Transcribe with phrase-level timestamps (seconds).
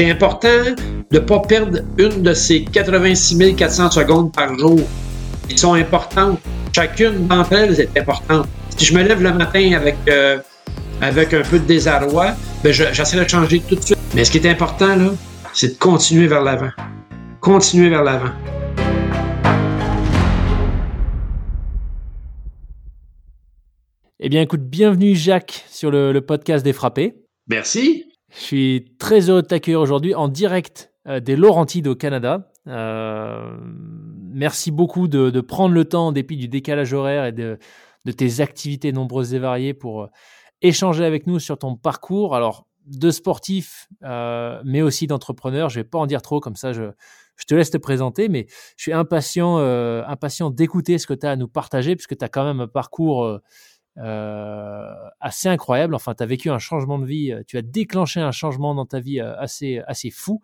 [0.00, 0.64] C'est important
[1.10, 4.80] de ne pas perdre une de ces 86 400 secondes par jour.
[5.50, 6.40] Elles sont importantes.
[6.74, 8.48] Chacune d'entre elles est importante.
[8.78, 10.38] Si je me lève le matin avec, euh,
[11.02, 12.28] avec un peu de désarroi,
[12.64, 13.98] ben j'essaie de changer tout de suite.
[14.14, 15.10] Mais ce qui est important, là,
[15.52, 16.70] c'est de continuer vers l'avant.
[17.42, 18.32] Continuer vers l'avant.
[24.18, 27.16] Eh bien, écoute, bienvenue Jacques sur le, podcast des frappés.
[27.48, 28.09] Merci.
[28.30, 32.52] Je suis très heureux de t'accueillir aujourd'hui en direct euh, des Laurentides au Canada.
[32.66, 33.56] Euh,
[34.32, 37.58] merci beaucoup de, prendre le temps, en dépit du décalage horaire et de,
[38.16, 40.06] tes activités nombreuses et variées, pour euh,
[40.62, 42.36] échanger avec nous sur ton parcours.
[42.36, 45.68] Alors, de sportif, mais aussi d'entrepreneur.
[45.68, 46.90] Je ne vais pas en dire trop, comme ça, je,
[47.46, 51.36] te laisse te présenter, mais je suis impatient, impatient d'écouter ce que tu as à
[51.36, 53.38] nous partager, puisque tu as quand même un parcours
[53.96, 55.94] assez incroyable.
[55.94, 58.86] Enfin, tu as vécu un changement de vie, euh, tu as déclenché un changement dans
[58.86, 60.42] ta vie euh, assez, assez fou.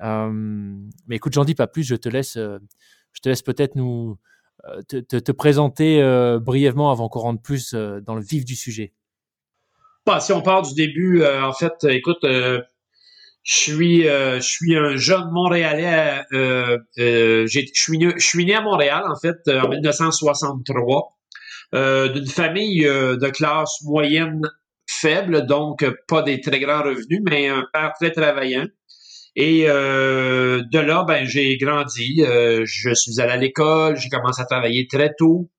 [0.00, 4.18] mais écoute, j'en dis pas plus, je te laisse, je te laisse peut-être nous
[4.88, 6.02] te, te, présenter
[6.40, 8.92] brièvement avant qu'on rentre plus dans le vif du sujet.
[10.06, 12.62] Bah, si on part du début, en fait, écoute, je
[13.42, 16.24] suis, je suis un jeune Montréalais.
[16.32, 21.14] je suis né à Montréal, en fait, en 1963.
[21.74, 24.42] Euh, d'une famille euh, de classe moyenne
[24.88, 28.66] faible, donc pas des très grands revenus, mais un père très travaillant.
[29.34, 32.22] Et euh, de là, ben j'ai grandi.
[32.22, 35.50] je suis allé à l'école, j'ai commencé à travailler très tôt.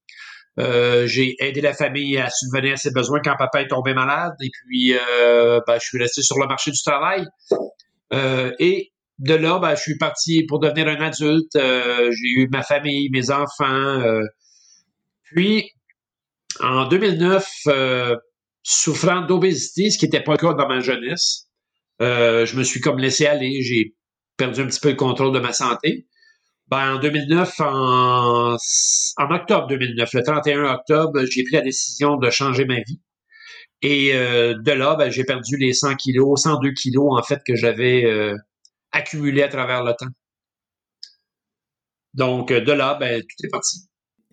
[0.57, 4.35] j'ai aidé la famille à subvenir à ses besoins quand papa est tombé malade.
[4.41, 7.25] Et puis, ben, je suis resté sur le marché du travail.
[8.13, 11.51] et de là, ben, je suis parti pour devenir un adulte.
[11.55, 14.01] j'ai eu ma famille, mes enfants.
[15.23, 15.69] puis,
[16.59, 18.15] en 2009, euh,
[18.63, 21.47] souffrant d'obésité, ce qui n'était pas le cas dans ma jeunesse,
[22.01, 23.95] euh, je me suis comme laissé aller, j'ai
[24.37, 26.07] perdu un petit peu le contrôle de ma santé.
[26.67, 28.57] Ben, en 2009, en,
[29.29, 32.99] octobre 2009, le 31 octobre, j'ai pris la décision de changer ma vie.
[33.81, 37.55] Et euh, de là, ben, j'ai perdu les 100 kilos, 102 kilos en fait que
[37.55, 38.35] j'avais euh,
[38.91, 40.07] accumulés à travers le temps.
[42.13, 43.87] Donc de là, ben, tout est parti.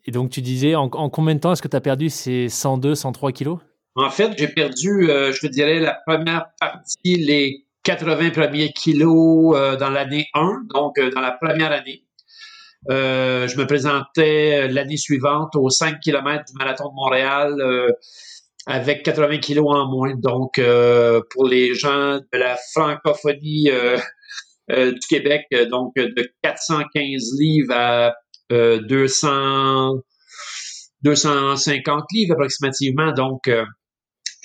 [0.05, 2.95] Et donc, tu disais, en, combien de temps est-ce que tu as perdu ces 102,
[2.95, 3.59] 103 kilos?
[3.95, 9.55] En fait, j'ai perdu, euh, je te dirais, la première partie, les 80 premiers kilos
[9.57, 12.05] euh, dans l'année 1, donc euh, dans la première année.
[12.89, 17.95] je me présentais l'année suivante aux 5 km du marathon de Montréal
[18.67, 20.15] avec 80 kilos en moins.
[20.17, 20.61] Donc,
[21.31, 23.71] pour les gens de la francophonie
[24.69, 28.15] du Québec, donc de 415 livres à
[28.53, 29.99] 200, euh,
[31.03, 33.51] 250 livres approximativement, donc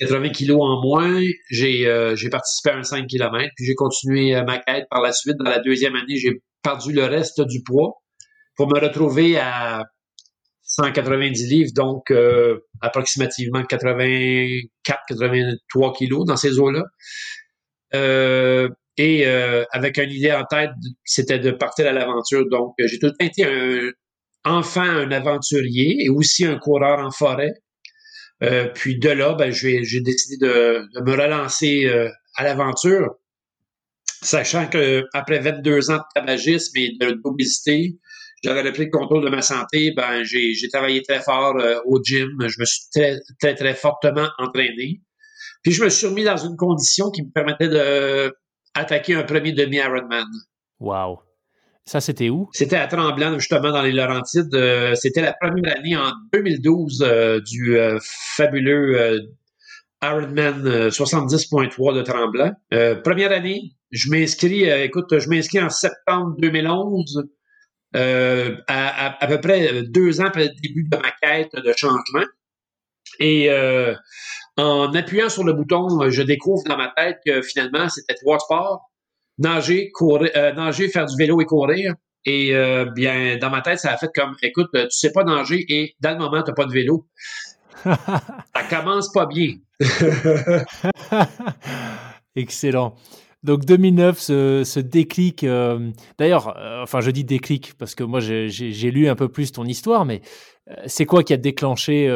[0.00, 1.20] euh, kilos en moins.
[1.50, 5.36] J'ai euh, participé à un 5 km, puis j'ai continué ma quête par la suite.
[5.38, 8.02] Dans la deuxième année, j'ai perdu le reste du poids
[8.56, 9.84] pour me retrouver à
[10.62, 12.12] 190 livres, donc
[12.80, 16.82] approximativement 84-83 kilos dans ces eaux-là.
[18.98, 20.70] Et euh, avec une idée en tête,
[21.04, 22.44] c'était de partir à l'aventure.
[22.50, 23.90] Donc, euh, j'ai tout le été un
[24.44, 27.52] enfant, un aventurier et aussi un coureur en forêt.
[28.42, 31.88] Euh, puis de là, ben, j'ai, décidé de, me relancer
[32.34, 33.14] à l'aventure,
[34.20, 37.98] sachant que après 22 ans de tabagisme et d'obésité,
[38.42, 39.92] j'avais repris le contrôle de ma santé.
[39.96, 41.54] Ben, j'ai, travaillé très fort
[41.86, 42.28] au gym.
[42.40, 45.02] Je me suis très, très, très fortement entraîné.
[45.62, 48.32] Puis je me suis remis dans une condition qui me permettait de
[48.78, 50.26] attaquer un premier demi-Ironman.
[50.80, 51.20] Wow.
[51.88, 52.50] Ça, c'était où?
[52.52, 54.54] C'était à Tremblant, justement, dans les Laurentides.
[54.54, 57.98] Euh, c'était la première année en 2012 euh, du euh,
[58.36, 59.26] fabuleux
[60.02, 62.52] Ironman 70.3 de Tremblant.
[63.02, 67.26] première année, je m'inscris, écoute, je m'inscris en septembre 2011,
[67.94, 72.26] à, à, peu près deux ans après le début de ma quête de changement.
[73.18, 73.50] Et
[74.58, 78.40] en appuyant sur le bouton, euh, je découvre dans ma tête que finalement, c'était trois
[78.40, 78.90] sports.
[79.38, 81.94] Nager, courir, euh, nager, faire du vélo et courir.
[82.24, 85.64] Et euh, bien, dans ma tête, ça a fait comme, écoute, tu sais pas nager
[85.68, 87.06] et dans le moment, tu n'as pas de vélo.
[87.84, 89.54] ça commence pas bien.
[92.34, 92.96] Excellent.
[93.44, 95.46] Donc 2009, ce, déclic.
[96.18, 100.04] D'ailleurs, enfin, je dis déclic parce que moi, j'ai lu un peu plus ton histoire,
[100.04, 100.20] mais
[100.86, 102.08] c'est quoi qui a déclenché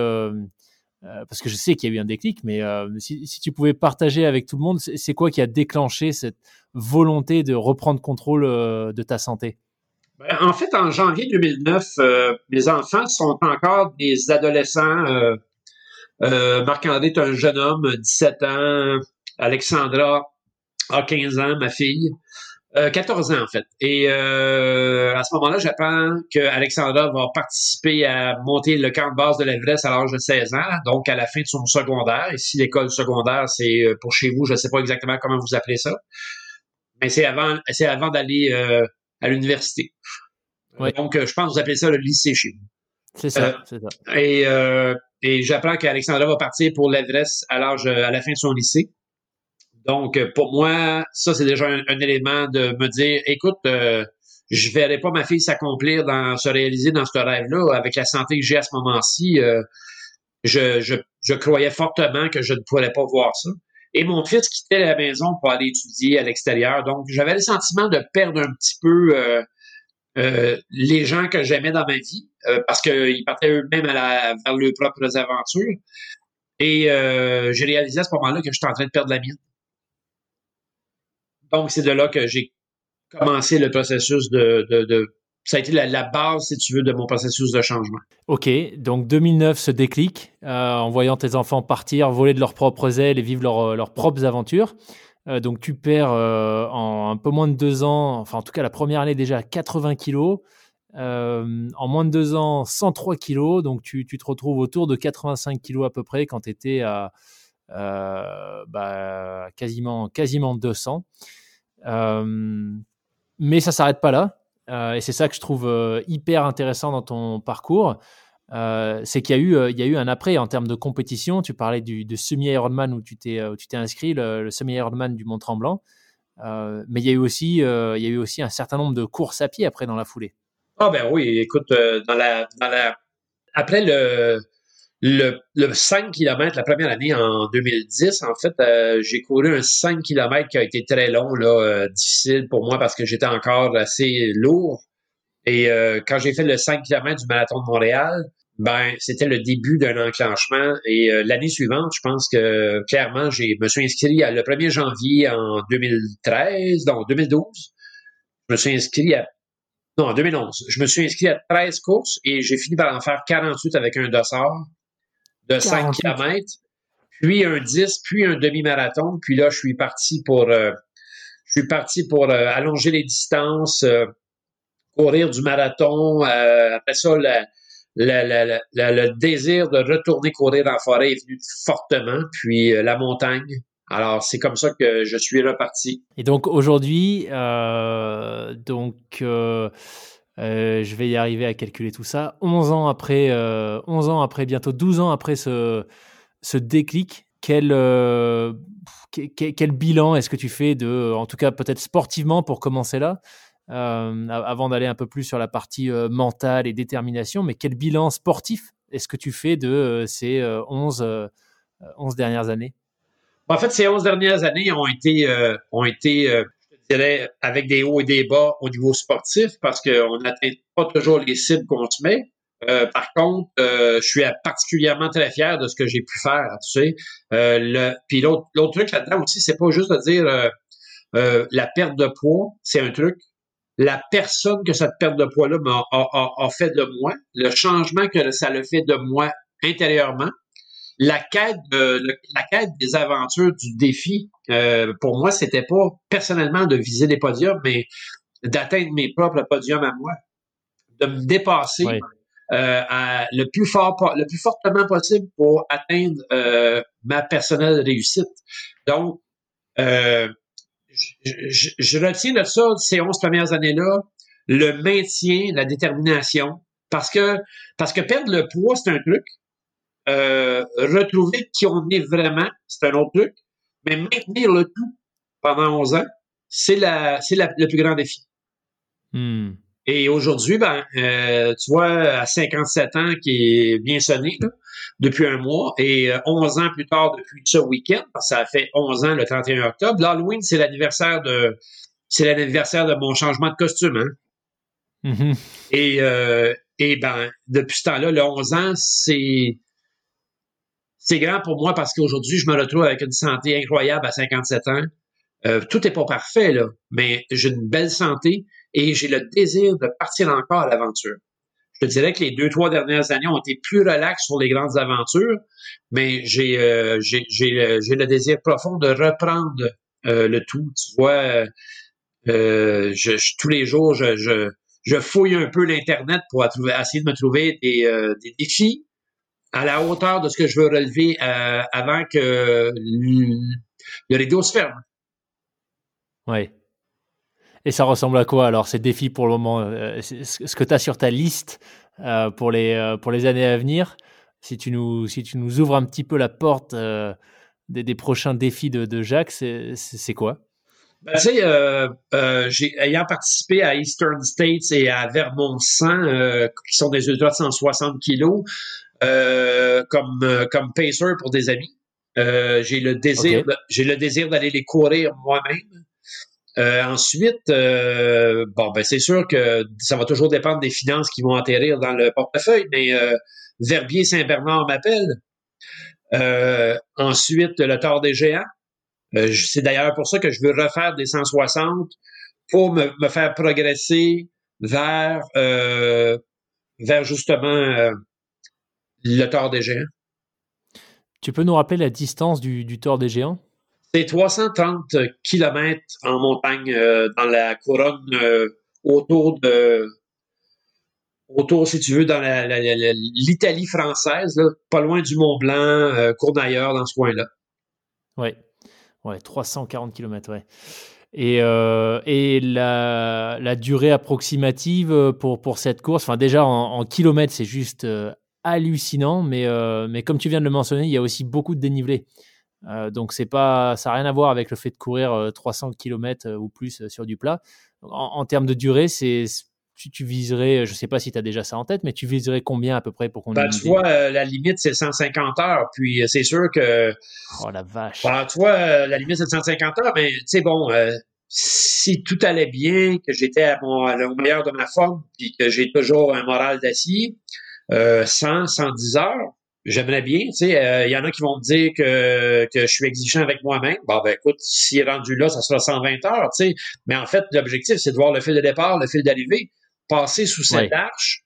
[1.04, 3.50] euh, parce que je sais qu'il y a eu un déclic, mais euh, si, tu
[3.50, 6.36] pouvais partager avec tout le monde, c'est quoi qui a déclenché cette
[6.74, 9.56] volonté de reprendre contrôle euh, de ta santé?
[10.20, 15.36] Ben, en fait, en janvier 2009, mes enfants sont encore des adolescents.
[16.20, 18.98] Marc-André est un jeune homme, 17 ans.
[19.38, 20.32] Alexandra
[20.90, 22.10] a 15 ans, ma fille.
[22.74, 23.64] 14 euh, ans, en fait.
[23.80, 29.36] Et euh, à ce moment-là, j'apprends qu'Alexandra va participer à monter le camp de base
[29.36, 32.32] de l'Everest à l'âge de 16 ans, donc à la fin de son secondaire.
[32.32, 35.54] Ici, l'école secondaire, c'est euh, pour chez vous, je ne sais pas exactement comment vous
[35.54, 35.92] appelez ça,
[37.00, 38.52] mais c'est avant, c'est avant d'aller
[39.20, 39.92] à l'université.
[40.96, 42.66] Donc, je pense que vous appelez ça le lycée chez vous.
[43.14, 44.16] C'est ça, c'est ça.
[44.16, 44.44] Et,
[45.22, 48.90] et j'apprends qu'Alexandra va partir pour l'Everest à l'âge, à la fin de son lycée.
[49.86, 54.04] Donc, euh, pour moi, ça, c'est déjà un, élément de me dire, écoute, euh,
[54.50, 58.38] je verrai pas ma fille s'accomplir dans se réaliser dans ce rêve-là avec la santé
[58.38, 59.40] que j'ai à ce moment-ci.
[59.40, 59.62] Euh,
[60.44, 63.50] je, je, je, croyais fortement que je ne pourrais pas voir ça.
[63.94, 66.84] Et mon fils quittait la maison pour aller étudier à l'extérieur.
[66.84, 69.44] Donc, j'avais le sentiment de perdre un petit peu
[70.18, 72.28] euh, les gens que j'aimais dans ma vie
[72.66, 75.76] parce qu'ils partaient eux-mêmes vers leurs propres aventures.
[76.58, 76.84] Et
[77.52, 79.36] j'ai réalisé à ce moment-là que j'étais en train de perdre la mienne.
[81.52, 82.52] Donc, c'est de là que j'ai
[83.10, 85.06] commencé le processus de,
[85.44, 87.98] ça a été la, base, si tu veux, de mon processus de changement.
[88.28, 88.48] OK.
[88.76, 93.18] Donc, 2009 se déclic euh, en voyant tes enfants partir, voler de leurs propres ailes
[93.18, 94.76] et vivre euh, leurs propres aventures.
[95.28, 98.62] Euh, donc, tu perds en un peu moins de deux ans, enfin, en tout cas,
[98.62, 100.38] la première année déjà 80 kilos.
[100.94, 103.62] en moins de deux ans, 103 kilos.
[103.64, 106.82] Donc, tu, tu, te retrouves autour de 85 kilos à peu près quand tu étais
[106.82, 107.12] à
[107.68, 111.04] bah, quasiment, quasiment 200.
[111.86, 112.72] Euh,
[113.38, 114.38] mais ça s'arrête pas là.
[114.70, 117.98] Euh, et c'est ça que je trouve euh, hyper intéressant dans ton parcours.
[118.50, 121.42] c'est qu'il y, a eu, un après en termes de compétition.
[121.42, 123.40] Tu parlais du, semi-Ironman où tu t'es
[123.74, 125.82] inscrit, le, semi-Ironman du Mont-Tremblant.
[126.38, 127.62] mais il y, a eu aussi,
[128.42, 130.34] un certain nombre de courses à pied après dans la foulée.
[130.78, 131.72] Ah ben oui, écoute,
[132.06, 132.48] dans la...
[133.54, 134.40] après le,
[135.02, 139.60] le, le 5 km la première année en 2010, en fait, euh, j'ai couru un
[139.60, 143.26] 5 km qui a été très long, là, euh, difficile pour moi parce que j'étais
[143.26, 144.84] encore assez lourd.
[145.44, 148.12] Et euh, quand j'ai fait le 5 km du marathon de Montréal,
[148.58, 150.74] ben c'était le début d'un enclenchement.
[150.86, 155.28] Et l'année suivante, je pense que clairement, j'ai me suis inscrit à, le 1er janvier
[155.30, 157.44] en 2013, non 2012.
[158.48, 159.26] Je me suis inscrit à
[159.98, 160.66] non, en 2011.
[160.68, 163.96] Je me suis inscrit à 13 courses et j'ai fini par en faire 48 avec
[163.96, 164.66] un dossard
[165.48, 166.44] de 5 km,
[167.22, 169.18] puis un 10, puis un demi-marathon.
[169.22, 170.72] Puis là, je suis parti pour, euh,
[171.46, 174.06] je suis parti pour euh, allonger les distances, euh,
[174.96, 176.22] courir du marathon.
[176.22, 177.14] après ça,
[177.96, 183.62] le désir de retourner courir en forêt est venu fortement, puis la montagne.
[183.88, 186.02] Alors, c'est comme ça que je suis reparti.
[186.16, 187.26] Et donc, aujourd'hui,
[188.66, 189.22] donc,
[190.38, 192.36] euh, je vais y arriver à calculer tout ça.
[192.40, 195.86] 11 ans après, 11 euh, ans après, bientôt 12 ans après ce,
[196.40, 198.54] ce déclic, quel, euh,
[199.36, 203.20] quel, bilan est-ce que tu fais de, en tout cas peut-être sportivement pour commencer là,
[203.68, 208.70] avant d'aller un peu plus sur la partie mentale et détermination, mais quel bilan sportif
[208.90, 211.30] est-ce que tu fais de ces 11,
[211.96, 212.74] 11 dernières années?
[213.48, 215.26] En fait, ces 11 dernières années ont été,
[215.72, 216.44] ont été
[217.40, 221.34] avec des hauts et des bas au niveau sportif parce qu'on n'atteint pas toujours les
[221.34, 222.32] cibles qu'on se met.
[222.68, 226.46] Euh, par contre, euh, je suis particulièrement très fier de ce que j'ai pu faire,
[226.62, 226.94] tu sais.
[227.32, 230.50] Euh, puis l'autre, truc là-dedans aussi, c'est pas juste de dire
[231.12, 233.16] la perte de poids, c'est un truc.
[233.78, 235.58] La personne que cette perte de poids-là
[235.92, 239.32] a, fait de moi, le changement que ça le fait de moi
[239.64, 240.30] intérieurement,
[241.02, 242.00] la quête de
[242.32, 247.16] la quête des aventures du défi euh, pour moi c'était pas personnellement de viser des
[247.16, 247.86] podiums mais
[248.44, 250.12] d'atteindre mes propres podiums à moi.
[251.00, 251.86] De me dépasser
[252.52, 252.82] euh,
[253.32, 258.30] le plus fort le plus fortement possible pour atteindre euh, ma personnelle réussite.
[258.86, 259.20] Donc
[259.76, 260.28] je,
[261.78, 264.02] je, retiens de ça ces 11 premières années-là
[264.46, 267.38] le maintien la détermination parce que
[267.76, 269.24] parce que perdre le poids c'est un truc
[270.08, 273.34] euh, retrouver qui on est vraiment, c'est un autre truc,
[273.84, 274.98] mais maintenir le tout
[275.40, 276.06] pendant 11 ans,
[276.48, 278.26] c'est la, c'est le plus grand défi.
[279.12, 279.52] Hmm.
[279.86, 284.38] Et aujourd'hui, ben, euh, tu vois, à 57 ans, qui est bien sonné
[285.00, 288.38] depuis un mois, et 11 euh, ans plus tard depuis ce week-end, parce que ça
[288.40, 290.00] a fait 11 ans le 31 octobre.
[290.00, 291.58] L'Halloween, c'est l'anniversaire de,
[292.08, 293.96] c'est l'anniversaire de mon changement de costume.
[293.96, 295.10] Hein?
[295.10, 295.38] Mm-hmm.
[295.72, 295.96] Et,
[296.78, 299.58] et ben, depuis ce temps-là, le 11 ans, c'est
[301.04, 304.68] c'est grand pour moi parce qu'aujourd'hui, je me retrouve avec une santé incroyable à 57
[304.68, 304.82] ans.
[305.46, 309.76] Euh, tout n'est pas parfait, là, mais j'ai une belle santé et j'ai le désir
[309.78, 311.16] de partir encore à l'aventure.
[311.80, 314.78] Je dirais que les deux, trois dernières années ont été plus relax sur les grandes
[314.78, 315.38] aventures,
[315.90, 319.68] mais j'ai euh, j'ai le désir profond de reprendre
[320.04, 320.72] le tout.
[320.76, 321.44] Tu vois,
[322.26, 324.50] je, tous les jours, je, je,
[324.84, 327.90] je fouille un peu l'Internet pour essayer de me trouver des,
[328.22, 328.86] des défis
[329.52, 334.80] à la hauteur de ce que je veux relever avant que le rideau se ferme.
[336.26, 336.50] Oui.
[337.64, 339.60] Et ça ressemble à quoi alors ces défis pour le moment
[340.00, 341.60] Ce que tu as sur ta liste
[342.36, 343.96] pour, les, pour les années à venir?
[344.40, 347.14] Si tu nous, si tu nous ouvres un petit peu la porte euh,
[347.68, 350.40] des, des, prochains défis de, de Jacques, c'est quoi?
[351.02, 356.48] Ben, tu sais, euh, euh, ayant participé à Eastern States et à Vermont 100, euh,
[356.68, 358.44] qui sont des ultras de 160 kilos,
[359.02, 361.76] euh, comme, comme pacer pour des amis,
[362.16, 366.86] j'ai le désir, j'ai le désir d'aller les courir moi-même.
[366.86, 371.78] ensuite, bon, ben c'est sûr que ça va toujours dépendre des finances qui vont atterrir
[371.78, 372.92] dans le portefeuille, mais
[373.60, 375.06] Verbier-Saint-Bernard m'appelle.
[376.14, 378.44] Euh, ensuite, le Tort des Géants.
[379.16, 381.90] Euh, c'est d'ailleurs pour ça que je veux refaire des 160
[382.50, 384.28] pour me, faire progresser
[384.60, 386.18] vers, euh,
[386.78, 387.90] vers justement
[389.04, 389.86] le Tort des Géants.
[391.20, 393.38] Tu peux nous rappeler la distance du, du Tort des Géants?
[393.94, 396.74] C'est 330 km en montagne
[397.16, 398.08] dans la couronne
[398.82, 399.86] autour de
[401.34, 404.40] autour, si tu veux, dans l'Italie française,
[404.70, 407.26] pas loin du Mont Blanc, euh, Cournailleur, dans ce coin-là.
[408.16, 408.30] Oui,
[409.04, 410.44] ouais, 340 km, ouais.
[411.14, 417.34] Et, euh, et la, la, durée approximative pour, pour cette course, enfin déjà en, kilomètres,
[417.34, 419.46] c'est juste euh, hallucinant, mais,
[419.88, 422.06] mais comme tu viens de le mentionner, il y a aussi beaucoup de dénivelé.
[422.90, 426.32] donc c'est pas, ça n'a rien à voir avec le fait de courir 300 km
[426.32, 427.40] ou plus sur du plat.
[427.82, 429.26] En, en termes de durée, c'est
[429.90, 432.06] tu, viserais, je ne sais pas si tu as déjà ça en tête, mais tu
[432.06, 435.38] viserais combien à peu près pour qu'on ben, Tu vois, euh, la limite, c'est 150
[435.40, 435.68] heures.
[435.74, 436.94] Puis euh, c'est sûr que.
[437.42, 438.02] Oh la vache.
[438.04, 440.68] Ben, tu vois, euh, la limite, c'est 150 heures, mais tu sais, bon,
[441.28, 446.14] si tout allait bien, que j'étais au meilleur de ma forme, puis que j'ai toujours
[446.14, 447.16] un moral d'acier,
[447.70, 450.20] 100, 110 heures, j'aimerais bien.
[450.26, 453.22] Tu sais, il y en a qui vont me dire que, que je suis exigeant
[453.22, 453.78] avec moi-même.
[453.86, 456.54] Bon, ben écoute, s'il est rendu là, ça sera 120 heures, tu sais.
[456.86, 459.50] Mais en fait, l'objectif, c'est de voir le fil de départ, le fil d'arrivée
[459.88, 461.22] passer sous cette arche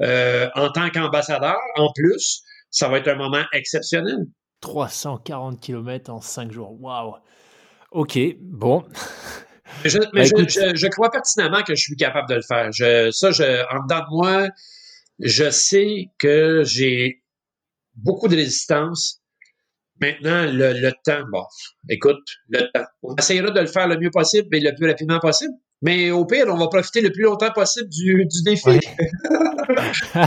[0.00, 4.26] euh, en tant qu'ambassadeur, en plus, ça va être un moment exceptionnel.
[4.60, 6.80] 340 km en 5 jours.
[6.80, 7.14] Waouh!
[7.92, 8.84] OK, bon.
[9.84, 12.72] Je, mais bah, je, crois pertinemment que je suis capable de le faire.
[13.12, 14.48] Ça, je, en dedans de moi,
[15.18, 17.22] je sais que j'ai
[17.94, 19.20] beaucoup de résistance.
[20.00, 21.44] Maintenant, le, temps, bon,
[21.88, 22.84] écoute, le temps.
[23.02, 25.54] On essaiera de le faire le mieux possible et le plus rapidement possible.
[25.82, 28.80] Mais au pire, on va profiter le plus longtemps possible du, défi.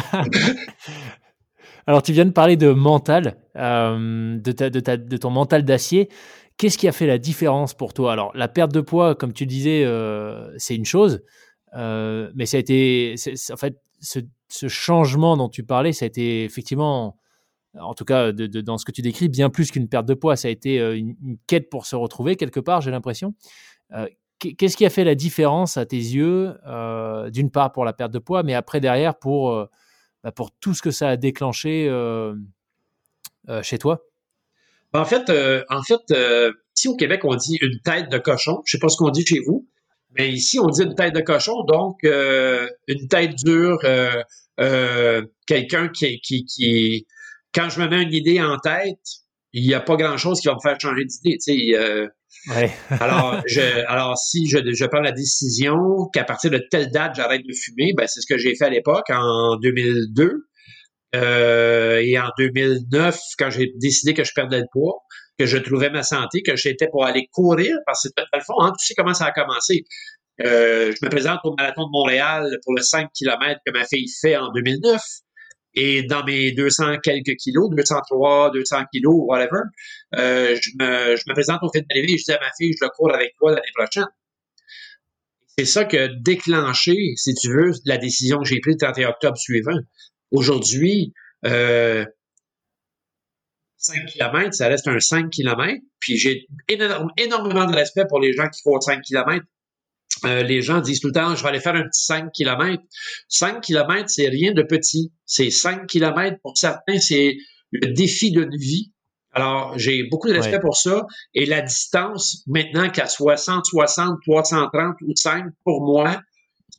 [1.88, 6.10] Alors, tu viens de parler de mental, euh, de, de, ton mental d'acier.
[6.58, 8.14] Qu'est-ce qui a fait la différence pour toi?
[8.14, 11.22] Alors, la perte de poids, comme tu disais, euh, c'est une chose,
[11.76, 13.16] euh, mais ça a été,
[13.52, 14.20] en fait, ce,
[14.68, 17.18] changement dont tu parlais, ça a été effectivement,
[17.80, 20.36] en tout cas, dans ce que tu décris, bien plus qu'une perte de poids.
[20.36, 23.34] Ça a été une, une quête pour se retrouver quelque part, j'ai l'impression.
[24.58, 28.12] Qu'est-ce qui a fait la différence à tes yeux, euh, d'une part pour la perte
[28.12, 29.66] de poids, mais après derrière pour, euh,
[30.24, 32.34] bah, pour tout ce que ça a déclenché euh,
[33.62, 34.04] chez toi?
[34.94, 35.30] En fait,
[35.70, 36.14] en fait
[36.76, 38.64] ici au Québec, on dit une tête de cochon.
[38.66, 39.68] Je ne sais pas ce qu'on dit chez vous,
[40.18, 43.80] mais ici, on dit une tête de cochon, donc une tête dure,
[45.48, 47.08] quelqu'un qui, qui, qui,
[47.54, 49.00] quand je me mets une idée en tête,
[49.54, 51.38] il n'y a pas grand-chose qui va me faire changer d'idée.
[51.38, 52.10] Tu sais,
[53.00, 55.78] alors, je, alors, si je, je prends la décision
[56.14, 58.70] qu'à partir de telle date, j'arrête de fumer, ben, c'est ce que j'ai fait à
[58.70, 60.48] l'époque, en 2002.
[61.14, 65.04] Euh, et en 2009, quand j'ai décidé que je perdais le poids,
[65.42, 68.54] que je trouvais ma santé, que j'étais pour aller courir, parce que dans le fond,
[68.60, 69.86] hein, tu sais comment ça a commencé.
[70.46, 74.08] Euh, je me présente au marathon de Montréal pour le 5 km que ma fille
[74.22, 75.02] fait en 2009.
[75.74, 79.62] Et dans mes 200 quelques kilos, 203, 200 kilos, whatever,
[80.16, 82.74] euh, je, me, je me présente au fait d'arrivée et je dis à ma fille,
[82.78, 84.08] je le cours avec toi l'année prochaine.
[85.58, 89.38] C'est ça que déclenché, si tu veux, la décision que j'ai prise le 31 octobre
[89.38, 89.78] suivant.
[90.32, 91.14] Aujourd'hui,
[91.46, 92.06] euh,
[93.82, 95.82] 5 km, ça reste un 5 km.
[96.00, 96.48] Puis j'ai
[97.18, 99.46] énormément de respect pour les gens qui font 5 km
[100.26, 102.84] euh, les gens disent tout le temps, je vais aller faire un petit 5 km.
[103.28, 105.12] 5 km, c'est rien de petit.
[105.26, 107.38] C'est 5 km, pour certains, c'est
[107.72, 108.92] le défi d'une vie.
[109.34, 111.06] Alors, j'ai beaucoup de respect pour ça.
[111.34, 116.22] Et la distance, maintenant qu'à 60, 60, 330 ou 5, pour moi,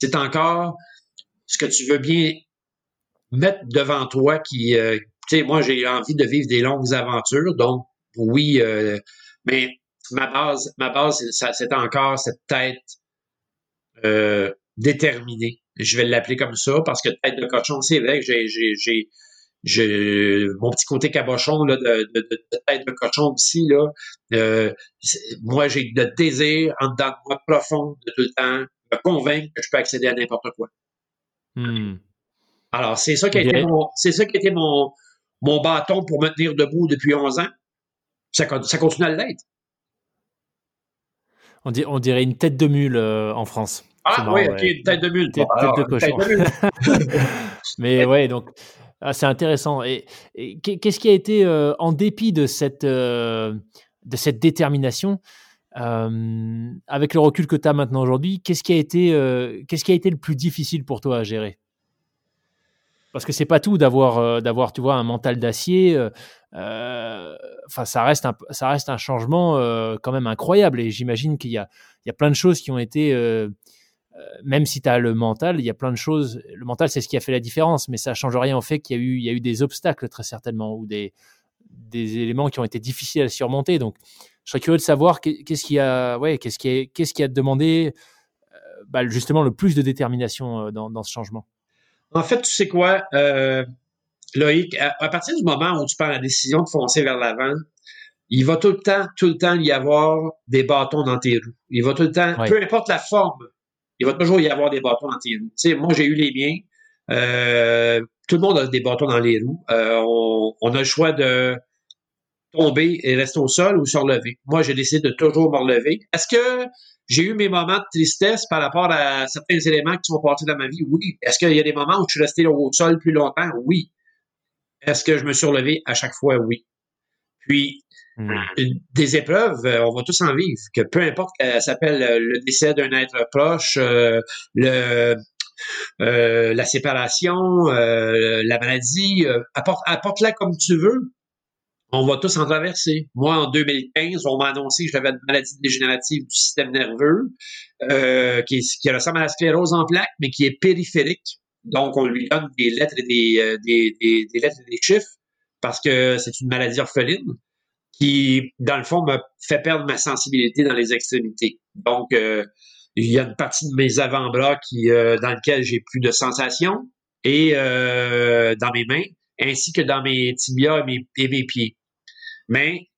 [0.01, 0.77] c'est encore
[1.47, 2.35] ce que tu veux bien
[3.31, 7.55] mettre devant toi qui, euh, tu sais, moi, j'ai envie de vivre des longues aventures.
[7.55, 7.87] Donc,
[8.17, 8.99] oui, euh,
[9.45, 9.69] mais
[10.11, 12.77] ma base, ma base, c'est encore cette tête
[14.05, 15.61] euh, déterminée.
[15.77, 19.09] Je vais l'appeler comme ça parce que tête de cochon, c'est vrai que j'ai, j'ai,
[19.65, 23.87] j'ai, mon petit côté cabochon là, de, de, de, tête de cochon aussi là.
[24.35, 24.73] Euh,
[25.43, 29.49] moi, j'ai le désir en dedans de moi profond de tout le temps me convaincre
[29.55, 30.69] que je peux accéder à n'importe quoi.
[31.55, 31.97] Hmm.
[32.73, 34.93] Alors, c'est ça qui a été mon, c'est ça qui a été mon,
[35.43, 37.49] mon bâton pour me tenir debout depuis 11 ans.
[38.31, 39.45] Ça, ça continue à l'être.
[41.65, 43.85] On, dirait, une tête de mule euh, en France.
[44.05, 45.31] Ah oui, ok, une tête de mule.
[45.31, 45.47] Tête,
[45.77, 46.19] de cochon.
[47.79, 48.51] Mais ouais, donc
[49.01, 49.83] ah, c'est intéressant.
[49.85, 50.07] Et,
[50.63, 53.55] qu'est-ce qui a été, euh, en dépit de cette, euh,
[54.05, 55.21] de cette détermination,
[55.75, 59.95] avec le recul que tu as maintenant aujourd'hui, qu'est-ce qui a été, qu'est-ce qui a
[59.95, 61.59] été le plus difficile pour toi à gérer?
[63.13, 66.11] Parce que c'est pas tout d'avoir euh, d'avoir tu vois un mental d'acier euh,
[66.55, 67.37] euh,
[67.69, 69.55] ça reste un ça reste un changement
[70.03, 71.69] quand même incroyable et j'imagine qu'il y a
[72.05, 73.15] il y a plein de choses qui ont été
[74.45, 76.43] même si tu as le mental, il y a plein de choses.
[76.55, 78.79] Le mental, c'est ce qui a fait la différence, mais ça change rien au fait
[78.79, 81.15] qu'il y a eu, y a eu des obstacles très certainement ou des,
[81.71, 83.79] des éléments qui ont été difficiles à surmonter.
[83.79, 83.97] Donc,
[84.45, 87.95] je serais curieux de savoir qu'est-ce qui a, ouais, qu'est-ce qui qu'est-ce qui a demandé
[88.89, 91.47] bah, justement le plus de détermination dans ce changement.
[92.15, 93.65] En fait, tu sais quoi, euh,
[94.35, 97.55] Loïc, à, partir du moment où tu prends la décision de foncer vers l'avant,
[98.29, 101.53] il va tout le temps, tout le temps y avoir des bâtons dans tes roues.
[101.71, 103.47] Il va tout le temps, peu importe la forme,
[103.99, 105.51] il va toujours y avoir des bâtons dans tes roues.
[105.51, 106.57] Tu sais, moi, j'ai eu les miens.
[107.11, 109.63] Euh, tout le monde a des bâtons dans les roues.
[109.71, 111.57] Euh, on, on, a le choix de
[112.53, 114.39] tomber et rester au sol ou se relever.
[114.47, 116.01] Moi, j'ai décidé de toujours me relever.
[116.13, 116.67] Est-ce que
[117.09, 120.57] j'ai eu mes moments de tristesse par rapport à certains éléments qui sont passés dans
[120.57, 120.85] ma vie?
[120.89, 121.19] Oui.
[121.23, 123.51] Est-ce qu'il y a des moments où je suis resté au sol plus longtemps?
[123.65, 123.91] Oui.
[124.81, 126.39] Est-ce que je me suis relevé à chaque fois?
[126.39, 126.65] Oui.
[127.41, 127.83] Puis,
[128.95, 132.41] des épreuves, euh, on va tous en vivre, que peu importe qu'elle s'appelle euh, le
[132.45, 134.21] décès d'un être proche, euh,
[134.55, 135.17] le,
[135.99, 141.13] la séparation, la maladie, apporte, apporte-la comme tu veux
[141.93, 143.11] on va tous en traverser.
[143.15, 147.31] Moi, en 2015, on m'a annoncé que j'avais une maladie dégénérative du système nerveux
[147.91, 151.39] euh, qui, qui, ressemble à la sclérose en plaques, mais qui est périphérique.
[151.65, 153.59] Donc, on lui donne des lettres et des, euh,
[154.35, 155.07] lettres et des chiffres
[155.61, 157.27] parce que c'est une maladie orpheline
[157.93, 161.61] qui, dans le fond, m'a fait perdre ma sensibilité dans les extrémités.
[161.75, 162.45] Donc, euh,
[162.97, 166.11] il y a une partie de mes avant-bras qui, euh, dans lequel j'ai plus de
[166.11, 166.89] sensations
[167.23, 169.05] et dans mes mains,
[169.41, 171.77] ainsi que dans mes tibias mes, et mes pieds.
[172.49, 172.89] Mais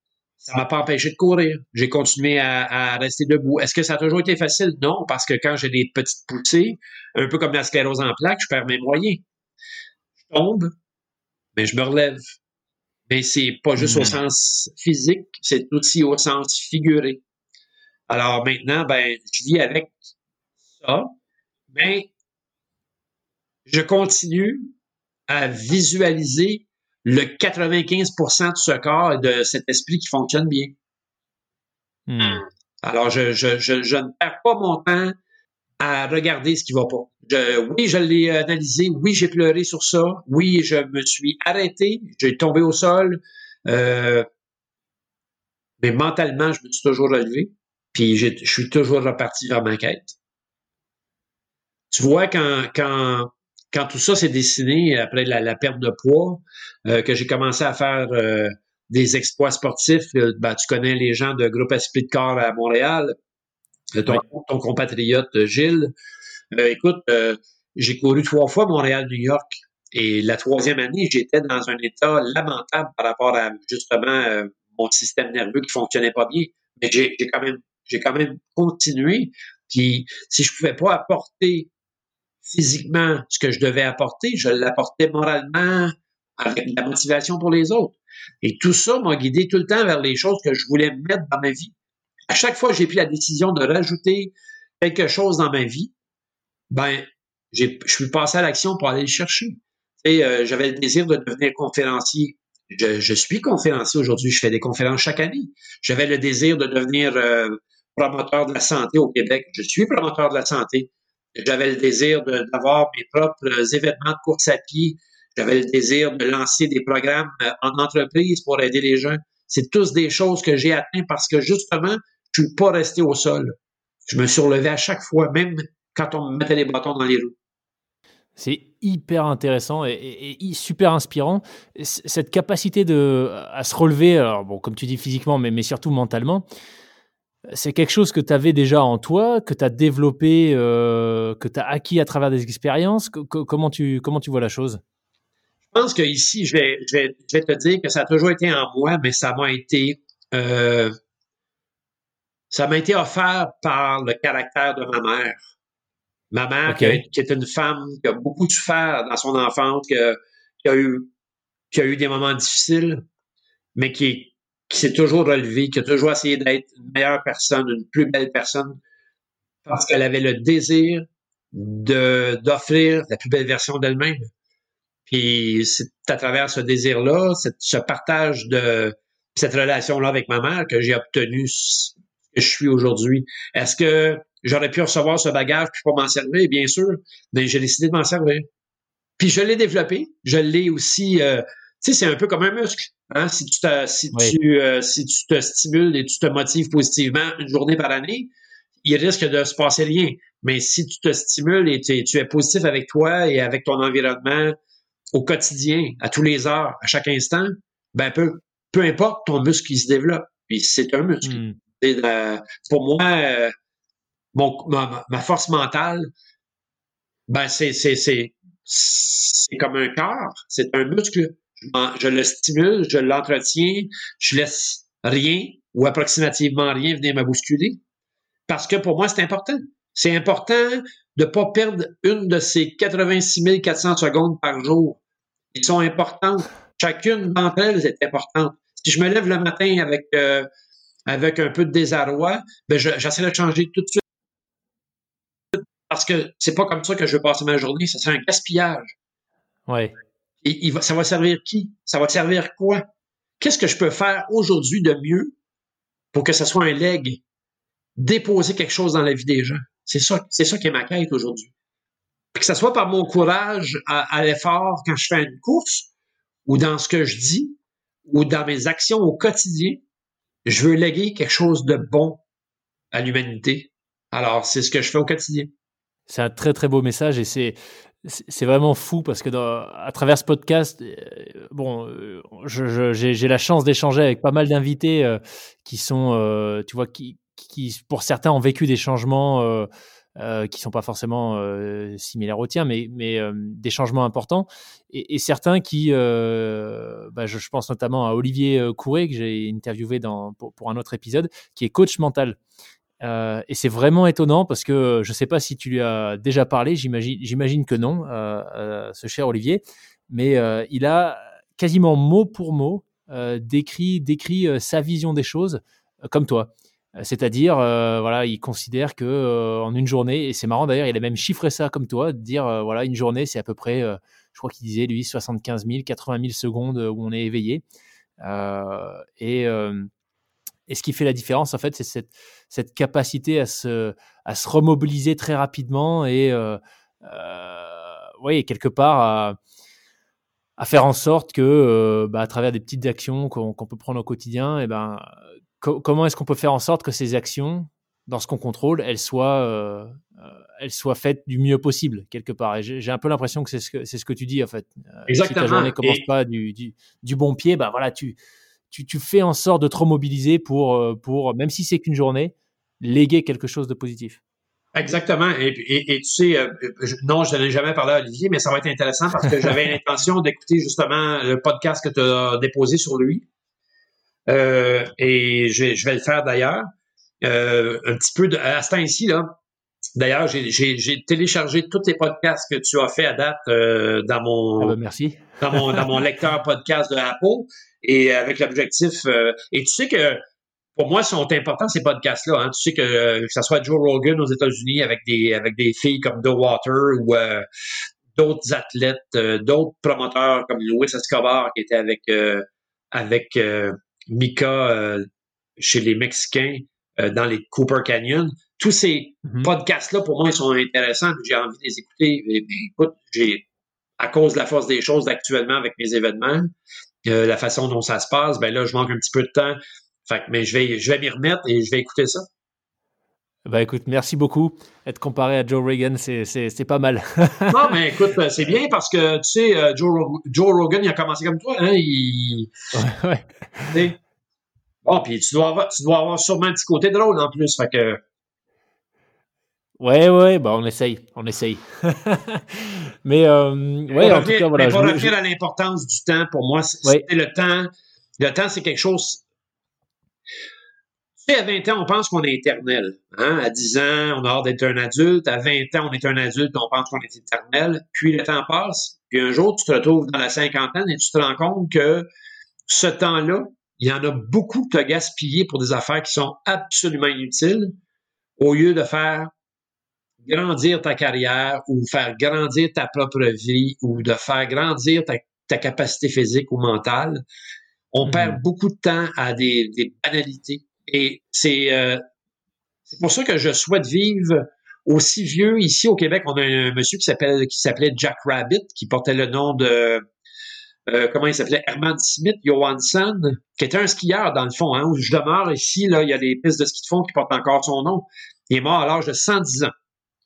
[0.44, 1.56] ça m'a pas empêché de courir.
[1.72, 3.60] J'ai continué à, rester debout.
[3.60, 4.72] Est-ce que ça a toujours été facile?
[4.82, 6.78] Non, parce que quand j'ai des petites poussées,
[7.14, 9.18] un peu comme la sclérose en plaques, je perds mes moyens.
[10.16, 10.68] Je tombe,
[11.56, 12.18] mais je me relève.
[13.10, 14.04] Mais c'est pas juste au hmm.
[14.04, 17.22] sens physique, c'est aussi au sens figuré.
[18.08, 19.86] Alors maintenant, ben, je vis avec
[20.80, 21.04] ça,
[21.70, 22.12] mais
[23.64, 24.60] je continue
[25.26, 26.66] à visualiser
[27.04, 30.66] le 95% de ce corps et de cet esprit qui fonctionne bien.
[32.06, 32.38] Hmm.
[32.82, 35.12] Alors, je, je, je, je, ne perds pas mon temps
[35.78, 37.04] à regarder ce qui va pas.
[37.76, 38.90] oui, je l'ai analysé.
[38.90, 40.02] Oui, j'ai pleuré sur ça.
[40.26, 42.00] Oui, je me suis arrêté.
[42.20, 43.20] J'ai tombé au sol.
[43.68, 44.24] Euh,
[45.82, 47.52] mais mentalement, je me suis toujours relevé.
[47.92, 50.16] Puis je suis toujours reparti vers ma quête.
[51.90, 53.30] Tu vois, quand, quand
[53.74, 56.40] quand tout ça s'est dessiné après la, perte de poids,
[56.86, 58.48] euh, que j'ai commencé à faire euh,
[58.88, 62.52] des exploits sportifs, euh, ben, tu connais les gens de Groupe Esprit de Corps à
[62.52, 63.14] Montréal,
[64.06, 65.88] ton, ton compatriote Gilles.
[66.56, 67.02] écoute,
[67.76, 69.52] j'ai couru trois fois Montréal-New York.
[69.92, 74.44] Et la troisième année, j'étais dans un état lamentable par rapport à justement
[74.76, 76.44] mon système nerveux qui fonctionnait pas bien.
[76.82, 79.30] Mais j'ai quand même, j'ai quand même continué.
[79.70, 81.70] Puis si je pouvais pas apporter
[82.44, 85.90] physiquement ce que je devais apporter, je l'apportais moralement
[86.36, 87.96] avec la motivation pour les autres.
[88.42, 91.24] Et tout ça m'a guidé tout le temps vers les choses que je voulais mettre
[91.30, 91.72] dans ma vie.
[92.28, 94.32] À chaque fois que j'ai pris la décision de rajouter
[94.80, 95.92] quelque chose dans ma vie,
[96.70, 97.04] ben,
[97.52, 99.56] je suis passé à l'action pour aller le chercher.
[100.04, 102.38] Et euh, j'avais le désir de devenir conférencier.
[102.70, 105.50] Je, suis conférencier aujourd'hui, je fais des conférences chaque année.
[105.82, 107.48] J'avais le désir de devenir euh,
[107.96, 109.46] promoteur de la santé au Québec.
[109.52, 110.90] Je suis promoteur de la santé.
[111.36, 114.96] J'avais le désir d'avoir mes propres événements de course à pied.
[115.36, 119.16] J'avais le désir de lancer des programmes euh, en entreprise pour aider les gens.
[119.48, 121.96] C'est tous des choses que j'ai atteintes parce que justement,
[122.32, 123.52] je suis pas resté au sol.
[124.06, 125.56] Je me suis relevé à chaque fois, même
[125.94, 127.34] quand on me mettait les bâtons dans les roues.
[128.36, 131.42] C'est hyper intéressant et, super inspirant.
[131.82, 135.90] Cette capacité de, à se relever, alors bon, comme tu dis physiquement, mais, mais surtout
[135.90, 136.44] mentalement,
[137.52, 141.60] c'est quelque chose que tu avais déjà en toi, que tu as développé, que tu
[141.60, 143.08] as acquis à travers des expériences.
[143.08, 144.80] comment, tu, comment tu vois la chose?
[145.62, 148.30] Je pense qu'ici, je vais, je, vais, je vais te dire que ça a toujours
[148.30, 150.00] été en moi, mais ça m'a été
[152.54, 155.34] ça m'a été offert par le caractère de ma mère.
[156.30, 160.76] Ma mère, qui, est une femme qui a beaucoup souffert dans son enfance, qui a,
[160.76, 161.00] eu,
[161.72, 163.04] qui a eu des moments difficiles,
[163.74, 164.33] mais qui,
[164.68, 168.30] qui s'est toujours relevée, qui a toujours essayé d'être une meilleure personne, une plus belle
[168.32, 168.78] personne,
[169.64, 171.02] parce qu'elle avait le désir
[171.52, 174.16] de d'offrir la plus belle version d'elle-même.
[175.04, 178.94] Puis c'est à travers ce désir-là, ce partage de
[179.36, 183.24] cette relation-là avec ma mère que j'ai obtenu que je suis aujourd'hui.
[183.54, 186.48] Est-ce que j'aurais pu recevoir ce bagage puis pas m'en servir?
[186.48, 186.88] Bien sûr,
[187.32, 188.40] mais j'ai décidé de m'en servir.
[189.18, 190.08] Puis je l'ai développé.
[190.24, 191.22] Je l'ai aussi.
[191.22, 191.42] Euh,
[191.84, 192.82] tu sais, c'est un peu comme un muscle.
[193.14, 193.28] Hein?
[193.28, 197.38] Si tu te, si tu euh, si tu te stimules et tu te motives positivement
[197.38, 198.28] une journée par année,
[198.84, 200.08] il risque de se passer rien.
[200.42, 203.82] Mais si tu te stimules et tu, tu es positif avec toi et avec ton
[203.82, 204.52] environnement
[205.12, 207.46] au quotidien, à tous les heures, à chaque instant,
[207.94, 208.40] ben peu,
[208.72, 210.24] peu importe ton muscle qui se développe.
[210.48, 211.34] Puis c'est un muscle.
[211.34, 211.54] Hmm
[212.70, 213.50] pour moi, euh,
[214.34, 216.00] ma, force mentale,
[217.28, 218.34] ben c'est, c'est,
[219.58, 221.34] comme un cœur, c'est un muscle.
[221.62, 223.82] Je, le stimule, je l'entretiens,
[224.18, 227.78] je laisse rien ou approximativement rien venir me bousculer.
[228.46, 229.58] Parce que pour moi, c'est important.
[229.94, 230.70] C'est important
[231.16, 235.00] de ne pas perdre une de ces 86 400 secondes par jour.
[235.54, 236.42] Elles sont importantes.
[236.80, 238.52] Chacune d'entre elles est importante.
[238.84, 240.44] Si je me lève le matin avec euh,
[241.06, 244.02] avec un peu de désarroi, ben j'essaie de changer tout de suite.
[245.88, 248.22] Parce que c'est pas comme ça que je veux passer ma journée, ça serait un
[248.26, 248.98] gaspillage.
[249.68, 249.92] Ouais.
[250.44, 251.72] Et ça va servir qui?
[251.84, 252.84] Ça va servir quoi?
[253.40, 255.36] Qu'est-ce que je peux faire aujourd'hui de mieux
[256.12, 257.22] pour que ça soit un leg?
[257.96, 259.58] Déposer quelque chose dans la vie des gens.
[259.84, 261.52] C'est ça, c'est ça qui est ma quête aujourd'hui.
[262.32, 265.94] Que ce soit par mon courage à, à l'effort quand je fais une course,
[266.46, 267.56] ou dans ce que je dis,
[268.06, 269.72] ou dans mes actions au quotidien,
[270.44, 272.18] je veux léguer quelque chose de bon
[272.90, 273.72] à l'humanité.
[274.10, 275.44] Alors, c'est ce que je fais au quotidien.
[276.06, 277.54] C'est un très très beau message et c'est
[278.06, 280.94] c'est vraiment fou parce que à travers ce podcast, euh,
[281.50, 285.18] bon, euh, j'ai la chance d'échanger avec pas mal d'invités euh,
[285.64, 287.18] qui sont, tu vois, qui,
[287.88, 289.66] pour certains ont vécu des changements
[290.50, 291.40] qui sont pas forcément
[291.96, 294.46] similaires aux tiens, mais, des changements importants.
[294.90, 300.70] Et, certains qui, bah, je, pense notamment à Olivier Couré, que j'ai interviewé dans, pour,
[300.70, 302.36] un autre épisode, qui est coach mental.
[303.04, 306.46] Et c'est vraiment étonnant parce que je ne sais pas si tu lui as déjà
[306.46, 308.04] parlé, j'imagine que non,
[308.92, 309.62] ce cher Olivier,
[310.10, 310.36] mais
[310.70, 311.18] il a
[311.56, 312.84] quasiment mot pour mot
[313.40, 315.60] décrit, sa vision des choses
[316.10, 316.54] comme toi.
[316.96, 320.86] Euh, c'est-à-dire, euh, voilà, il considère que euh, en une journée, et c'est marrant d'ailleurs,
[320.86, 323.54] il a même chiffré ça comme toi, de dire, voilà, une journée, c'est à peu
[323.54, 327.62] près, je crois qu'il disait, lui, 75 000, 80 000 secondes où on est éveillé.
[329.18, 329.46] et,
[330.68, 332.10] et ce qui fait la différence, en fait, c'est cette,
[332.48, 336.32] cette, capacité à se, à se remobiliser très rapidement et,
[338.22, 339.40] oui, quelque part, à,
[340.56, 344.04] à, faire en sorte que, bah, à travers des petites actions qu'on peut prendre au
[344.04, 344.98] quotidien, et ben,
[345.60, 347.68] comment est-ce qu'on peut faire en sorte que ces actions,
[348.06, 349.86] dans ce qu'on contrôle, elles soient, euh,
[350.18, 350.28] euh,
[350.60, 352.56] elles soient faites du mieux possible, quelque part?
[352.56, 354.46] Et j'ai un peu l'impression que c'est ce que, c'est ce que tu dis, en
[354.46, 354.66] fait.
[355.08, 355.08] Exactement.
[355.08, 358.16] Euh, si ta journée commence pas du, du, du, bon pied, bah voilà, tu,
[358.74, 362.34] tu, tu, fais en sorte de te remobiliser pour, pour même si c'est qu'une journée,
[362.80, 364.22] léguer quelque chose de positif.
[364.74, 365.30] Exactement.
[365.38, 366.48] Et, et, tu sais,
[367.04, 369.40] non, je n'en ai jamais parlé à Olivier, mais ça va être intéressant parce que
[369.40, 373.28] j'avais l'intention d'écouter justement le podcast que tu as déposé sur lui.
[374.28, 376.62] Euh, et je, je, vais le faire d'ailleurs.
[377.24, 379.40] Euh, un petit peu de, à ce temps-ci, là.
[379.96, 384.62] D'ailleurs, j'ai téléchargé tous les podcasts que tu as fait à date euh, dans mon
[384.62, 385.16] ah ben, merci.
[385.40, 387.46] dans mon dans mon lecteur podcast de Apple
[387.86, 389.06] et avec l'objectif
[389.52, 390.16] et tu sais que
[390.76, 392.50] pour moi sont importants ces podcasts là hein.
[392.50, 396.00] tu sais que que ce soit Joe Rogan aux États-Unis avec des avec des filles
[396.00, 397.14] comme The Water ou
[398.16, 398.96] d'autres athlètes
[399.42, 402.02] d'autres promoteurs comme Louis Escobar qui était avec
[402.90, 403.36] avec
[404.08, 405.04] Mika euh,
[405.58, 406.58] chez les Mexicains
[407.00, 408.30] euh, dans les Cooper Canyon.
[408.58, 409.42] Tous ces mm-hmm.
[409.42, 411.12] podcasts-là, pour moi, ils sont intéressants.
[411.24, 412.24] J'ai envie de les écouter.
[412.26, 413.48] Mais, écoute, j'ai,
[413.98, 416.42] à cause de la force des choses actuellement avec mes événements,
[417.06, 419.30] euh, la façon dont ça se passe, ben là, je manque un petit peu de
[419.32, 419.54] temps.
[420.08, 422.20] Fait mais je vais, je vais m'y remettre et je vais écouter ça.
[423.46, 424.56] Bah écoute, merci beaucoup.
[424.86, 427.02] Être comparé à Joe Rogan, c'est pas mal.
[427.42, 431.26] non, mais écoute, c'est bien parce que, tu sais, Joe, Joe, Rogan, il a commencé
[431.26, 431.54] comme toi.
[431.58, 432.50] Hein, il...
[433.04, 433.10] Ouais,
[433.74, 433.98] ouais.
[434.84, 437.56] Bon, puis tu dois avoir, tu dois avoir sûrement un petit côté drôle en plus,
[437.56, 437.98] fait que.
[439.84, 441.58] Ouais, ouais, bah on essaye, on essaye.
[443.04, 444.64] mais euh, ouais, en tout cas, voilà.
[444.64, 447.70] Mais pour revenir à l'importance du temps, pour moi, c'est le temps.
[448.18, 449.24] Le temps, c'est quelque chose.
[450.24, 452.98] Tu sais, à 20 ans, on pense qu'on est éternel.
[453.18, 453.40] Hein?
[453.44, 455.28] À 10 ans, on a hâte d'être un adulte.
[455.28, 457.86] À 20 ans, on est un adulte, on pense qu'on est éternel.
[457.92, 459.02] Puis le temps passe.
[459.10, 462.08] Puis un jour, tu te retrouves dans la cinquantaine et tu te rends compte que
[462.66, 463.44] ce temps-là,
[463.80, 467.08] il y en a beaucoup que tu as gaspillé pour des affaires qui sont absolument
[467.08, 467.74] inutiles
[468.38, 469.28] au lieu de faire
[470.26, 476.08] grandir ta carrière ou faire grandir ta propre vie ou de faire grandir ta, capacité
[476.08, 477.24] physique ou mentale.
[477.92, 478.42] On perd mm-hmm.
[478.42, 480.64] beaucoup de temps à des, banalités.
[480.88, 481.98] Et euh,
[482.82, 484.46] c'est pour ça que je souhaite vivre
[484.84, 485.60] aussi vieux.
[485.60, 489.14] Ici au Québec, on a un, monsieur qui s'appelle qui s'appelait Jack Rabbit, qui portait
[489.14, 490.00] le nom de
[490.90, 491.62] euh, comment il s'appelait?
[491.66, 493.20] Herman Smith Johansson,
[493.58, 494.74] qui était un skieur dans le fond.
[494.74, 497.02] Hein, où je demeure ici, là, il y a des pistes de ski de fond
[497.02, 498.02] qui portent encore son nom.
[498.50, 499.70] Il est mort à l'âge de 110 ans.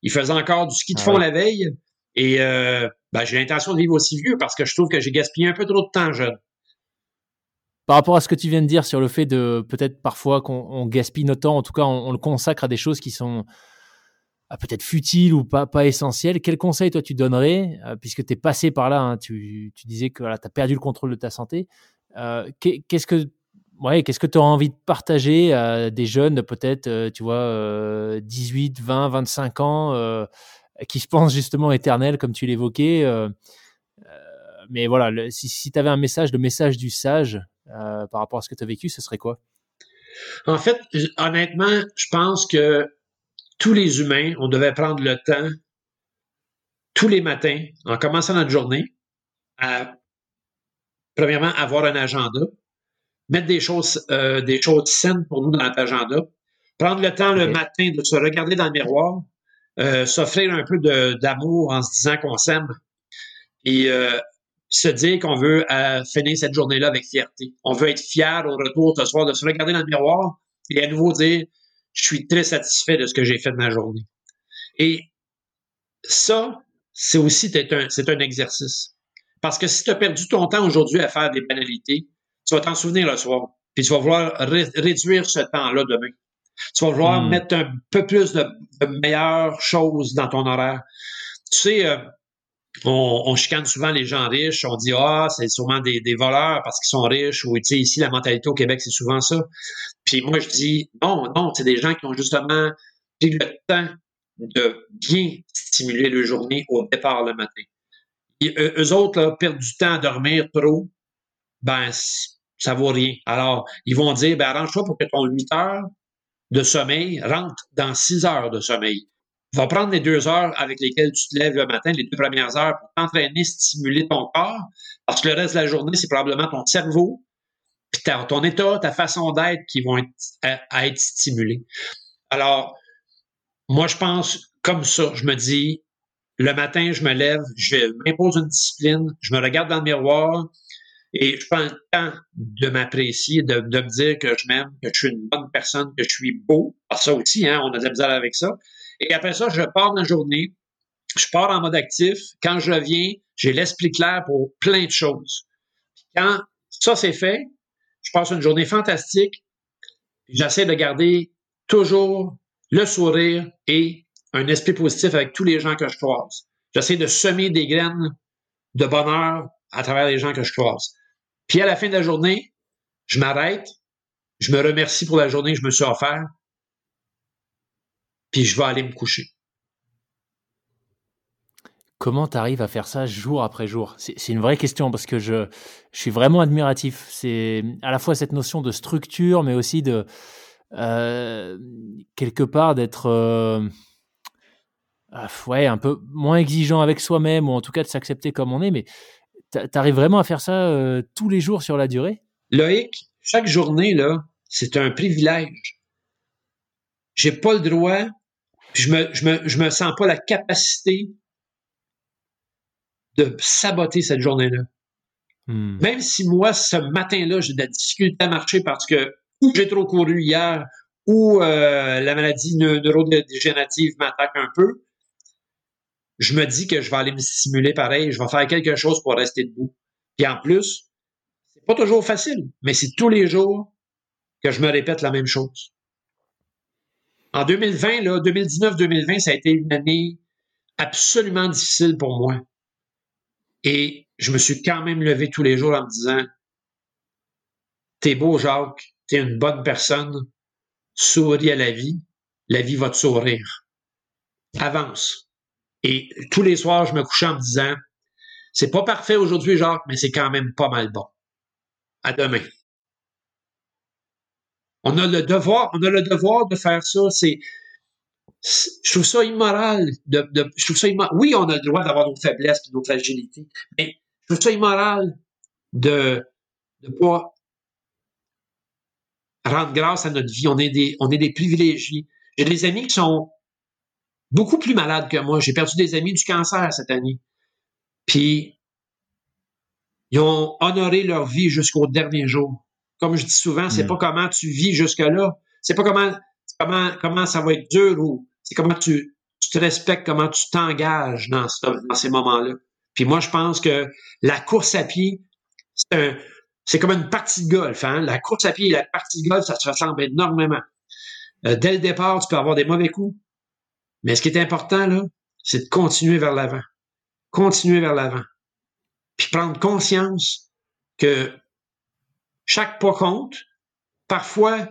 [0.03, 1.69] Il faisait encore du ski de fond ah la veille.
[2.15, 5.11] Et euh, ben, j'ai l'intention de vivre aussi vieux parce que je trouve que j'ai
[5.11, 6.37] gaspillé un peu trop de temps jeune.
[7.87, 10.43] Par rapport à ce que tu viens de dire sur le fait de peut-être parfois
[10.43, 13.47] qu'on gaspille notre temps, en tout cas on, le consacre à des choses qui sont
[14.51, 18.35] ah, peut-être futiles ou pas, pas essentielles, quel conseil toi tu donnerais, euh, puisque tu
[18.35, 21.17] es passé par là, hein, tu, disais que voilà, tu as perdu le contrôle de
[21.17, 21.67] ta santé,
[22.19, 23.31] euh, qu'est-ce que
[23.81, 28.21] ouais, qu'est-ce que tu auras envie de partager à des jeunes, peut-être, euh, tu vois,
[28.21, 30.27] 18, 20, 25 ans, euh,
[30.89, 33.29] qui se pensent justement éternels, comme tu l'évoquais euh,
[34.71, 38.43] Mais voilà, si, si tu avais un message, le message du sage par rapport à
[38.43, 39.41] ce que tu as vécu, ce serait quoi?
[40.47, 40.81] En fait,
[41.19, 42.87] honnêtement, je pense que
[43.59, 45.49] tous les humains, on devait prendre le temps,
[46.95, 48.95] tous les matins, en commençant notre journée,
[49.59, 49.95] à,
[51.15, 52.41] premièrement, avoir un agenda,
[53.29, 56.23] mettre des choses, euh, des choses saines pour nous dans notre agenda,
[56.79, 59.23] prendre le temps le matin de se regarder dans le miroir,
[59.79, 60.79] euh, s'offrir un peu
[61.19, 62.69] d'amour en se disant qu'on s'aime
[63.65, 64.19] et euh,
[64.69, 65.65] se dire qu'on veut
[66.13, 67.55] finir cette journée-là avec fierté.
[67.65, 70.39] On veut être fier au retour ce soir de se regarder dans le miroir
[70.71, 71.45] et à nouveau dire
[71.93, 74.03] je suis très satisfait de ce que j'ai fait de ma journée.
[74.79, 75.01] Et
[76.05, 76.63] ça,
[76.93, 78.95] c'est aussi un, un exercice.
[79.41, 82.09] Parce que si tu as perdu ton temps aujourd'hui à faire des banalités,
[82.49, 83.49] tu vas t'en souvenir le soir.
[83.75, 86.09] Puis tu vas vouloir réduire ce temps-là demain.
[86.75, 87.29] Tu vas vouloir hmm.
[87.29, 88.47] mettre un peu plus de,
[89.03, 90.83] meilleures choses dans ton horaire.
[91.53, 91.99] Tu sais, euh,
[92.85, 94.65] on, chicane souvent les gens riches.
[94.65, 97.45] On dit ah, c'est sûrement des, voleurs parce qu'ils sont riches.
[97.45, 99.45] Ou tu sais, ici la mentalité au Québec c'est souvent ça.
[100.05, 102.71] Puis moi je dis non, non, c'est des gens qui ont justement
[103.21, 103.89] pris le temps
[104.39, 107.63] de bien stimuler leur journée au départ le matin.
[108.41, 110.89] Et eux, autres là, perdent du temps à dormir trop.
[111.63, 111.91] Ben
[112.59, 113.15] ça vaut rien.
[113.27, 115.85] Alors, ils vont dire, ben, arrange-toi pour que ton 8 heures
[116.51, 119.09] de sommeil rentre dans 6 heures de sommeil.
[119.55, 122.57] Va prendre les deux heures avec lesquelles tu te lèves le matin, les deux premières
[122.57, 124.61] heures, pour t'entraîner, stimuler ton corps,
[125.07, 127.23] parce que le reste de la journée, c'est probablement ton cerveau,
[127.93, 131.65] puis ton état, ta façon d'être qui vont être, à, être stimulés.
[132.29, 132.77] Alors,
[133.71, 135.13] moi, je pense comme ça.
[135.15, 135.83] Je me dis,
[136.37, 140.49] le matin, je me lève, je m'impose une discipline, je me regarde dans le miroir,
[141.21, 144.99] et je prends le temps de m'apprécier, de, me dire que je m'aime, que je
[145.01, 146.77] suis une bonne personne, que je suis beau.
[146.89, 148.51] Parce ça aussi, hein, on a de la avec ça.
[149.01, 150.55] Et après ça, je pars dans la journée.
[151.17, 152.19] Je pars en mode actif.
[152.41, 155.49] Quand je reviens, j'ai l'esprit clair pour plein de choses.
[156.15, 156.39] Quand
[156.71, 157.41] ça c'est fait,
[158.03, 159.45] je passe une journée fantastique.
[160.29, 161.33] J'essaie de garder
[161.67, 162.37] toujours
[162.71, 166.47] le sourire et un esprit positif avec tous les gens que je croise.
[166.77, 168.15] J'essaie de semer des graines
[168.75, 170.95] de bonheur à travers les gens que je croise.
[171.49, 172.53] Puis à la fin de la journée,
[173.07, 173.67] je m'arrête,
[174.39, 176.25] je me remercie pour la journée je me suis offert,
[178.31, 179.25] puis je vais aller me coucher.
[181.99, 183.97] Comment tu arrives à faire ça jour après jour?
[183.99, 185.49] C'est une vraie question parce que je,
[185.91, 187.09] je suis vraiment admiratif.
[187.11, 190.07] C'est à la fois cette notion de structure, mais aussi de
[190.75, 191.59] euh,
[192.15, 193.69] quelque part d'être euh,
[195.11, 198.53] ah, ouais, un peu moins exigeant avec soi-même, ou en tout cas de s'accepter comme
[198.53, 198.71] on est.
[198.71, 198.85] Mais
[199.51, 202.23] T'arrives vraiment à faire ça euh, tous les jours sur la durée?
[202.51, 205.81] Loïc, chaque journée, là, c'est un privilège.
[207.15, 208.07] J'ai pas le droit,
[208.75, 211.11] je me, je me, je me sens pas la capacité
[213.17, 214.63] de saboter cette journée-là.
[215.47, 215.79] Hmm.
[215.81, 219.69] Même si moi, ce matin-là, j'ai de la difficulté à marcher parce que ou j'ai
[219.69, 220.65] trop couru hier,
[221.07, 224.85] ou euh, la maladie neurodégénérative m'attaque un peu,
[226.19, 229.03] je me dis que je vais aller me stimuler pareil, je vais faire quelque chose
[229.03, 229.75] pour rester debout.
[230.17, 230.91] Puis en plus,
[231.49, 233.73] c'est pas toujours facile, mais c'est tous les jours
[234.43, 235.73] que je me répète la même chose.
[237.33, 240.19] En 2020, 2019-2020, ça a été une année
[240.77, 242.41] absolument difficile pour moi.
[243.65, 246.25] Et je me suis quand même levé tous les jours en me disant,
[248.01, 250.15] t'es beau, Jacques, t'es une bonne personne,
[250.95, 252.01] souris à la vie,
[252.49, 253.67] la vie va te sourire.
[254.59, 255.28] Avance.
[255.83, 257.75] Et tous les soirs, je me couchais en me disant,
[258.53, 261.05] c'est pas parfait aujourd'hui, Jacques, mais c'est quand même pas mal bon.
[262.03, 262.43] À demain.
[264.85, 267.11] On a le devoir, on a le devoir de faire ça.
[267.11, 267.39] C'est,
[268.43, 269.91] je trouve ça immoral.
[270.07, 270.89] De, je trouve ça.
[271.13, 274.51] Oui, on a le droit d'avoir nos faiblesses et nos fragilités, mais je trouve ça
[274.51, 275.19] immoral
[275.73, 276.25] de
[276.83, 277.35] ne pas
[279.45, 280.49] rendre grâce à notre vie.
[280.49, 282.07] On est des, on est des privilégiés.
[282.37, 283.31] J'ai des amis qui sont
[284.31, 285.41] beaucoup plus malades que moi.
[285.41, 287.21] J'ai perdu des amis du cancer cette année.
[288.07, 288.59] Puis,
[290.11, 292.65] ils ont honoré leur vie jusqu'au dernier jour.
[293.01, 293.89] Comme je dis souvent, c'est hmm.
[293.89, 295.33] pas comment tu vis jusque-là.
[295.63, 296.13] C'est pas comment,
[296.59, 300.49] comment, comment ça va être dur ou c'est comment tu, tu te respectes, comment tu
[300.51, 302.55] t'engages dans, dans ces moments-là.
[302.95, 303.87] Puis moi, je pense que
[304.23, 305.23] la course à pied,
[306.65, 307.85] c'est comme une partie de golf.
[307.85, 308.01] Hein?
[308.01, 310.61] La course à pied et la partie de golf, ça se ressemble énormément.
[311.47, 313.17] Euh, dès le départ, tu peux avoir des mauvais coups.
[314.09, 315.03] Mais ce qui est important, là,
[315.45, 316.63] c'est de continuer vers l'avant.
[317.29, 318.23] Continuer vers l'avant.
[319.19, 320.51] Puis prendre conscience
[320.97, 321.31] que
[322.47, 323.37] chaque pas compte.
[324.07, 324.67] Parfois,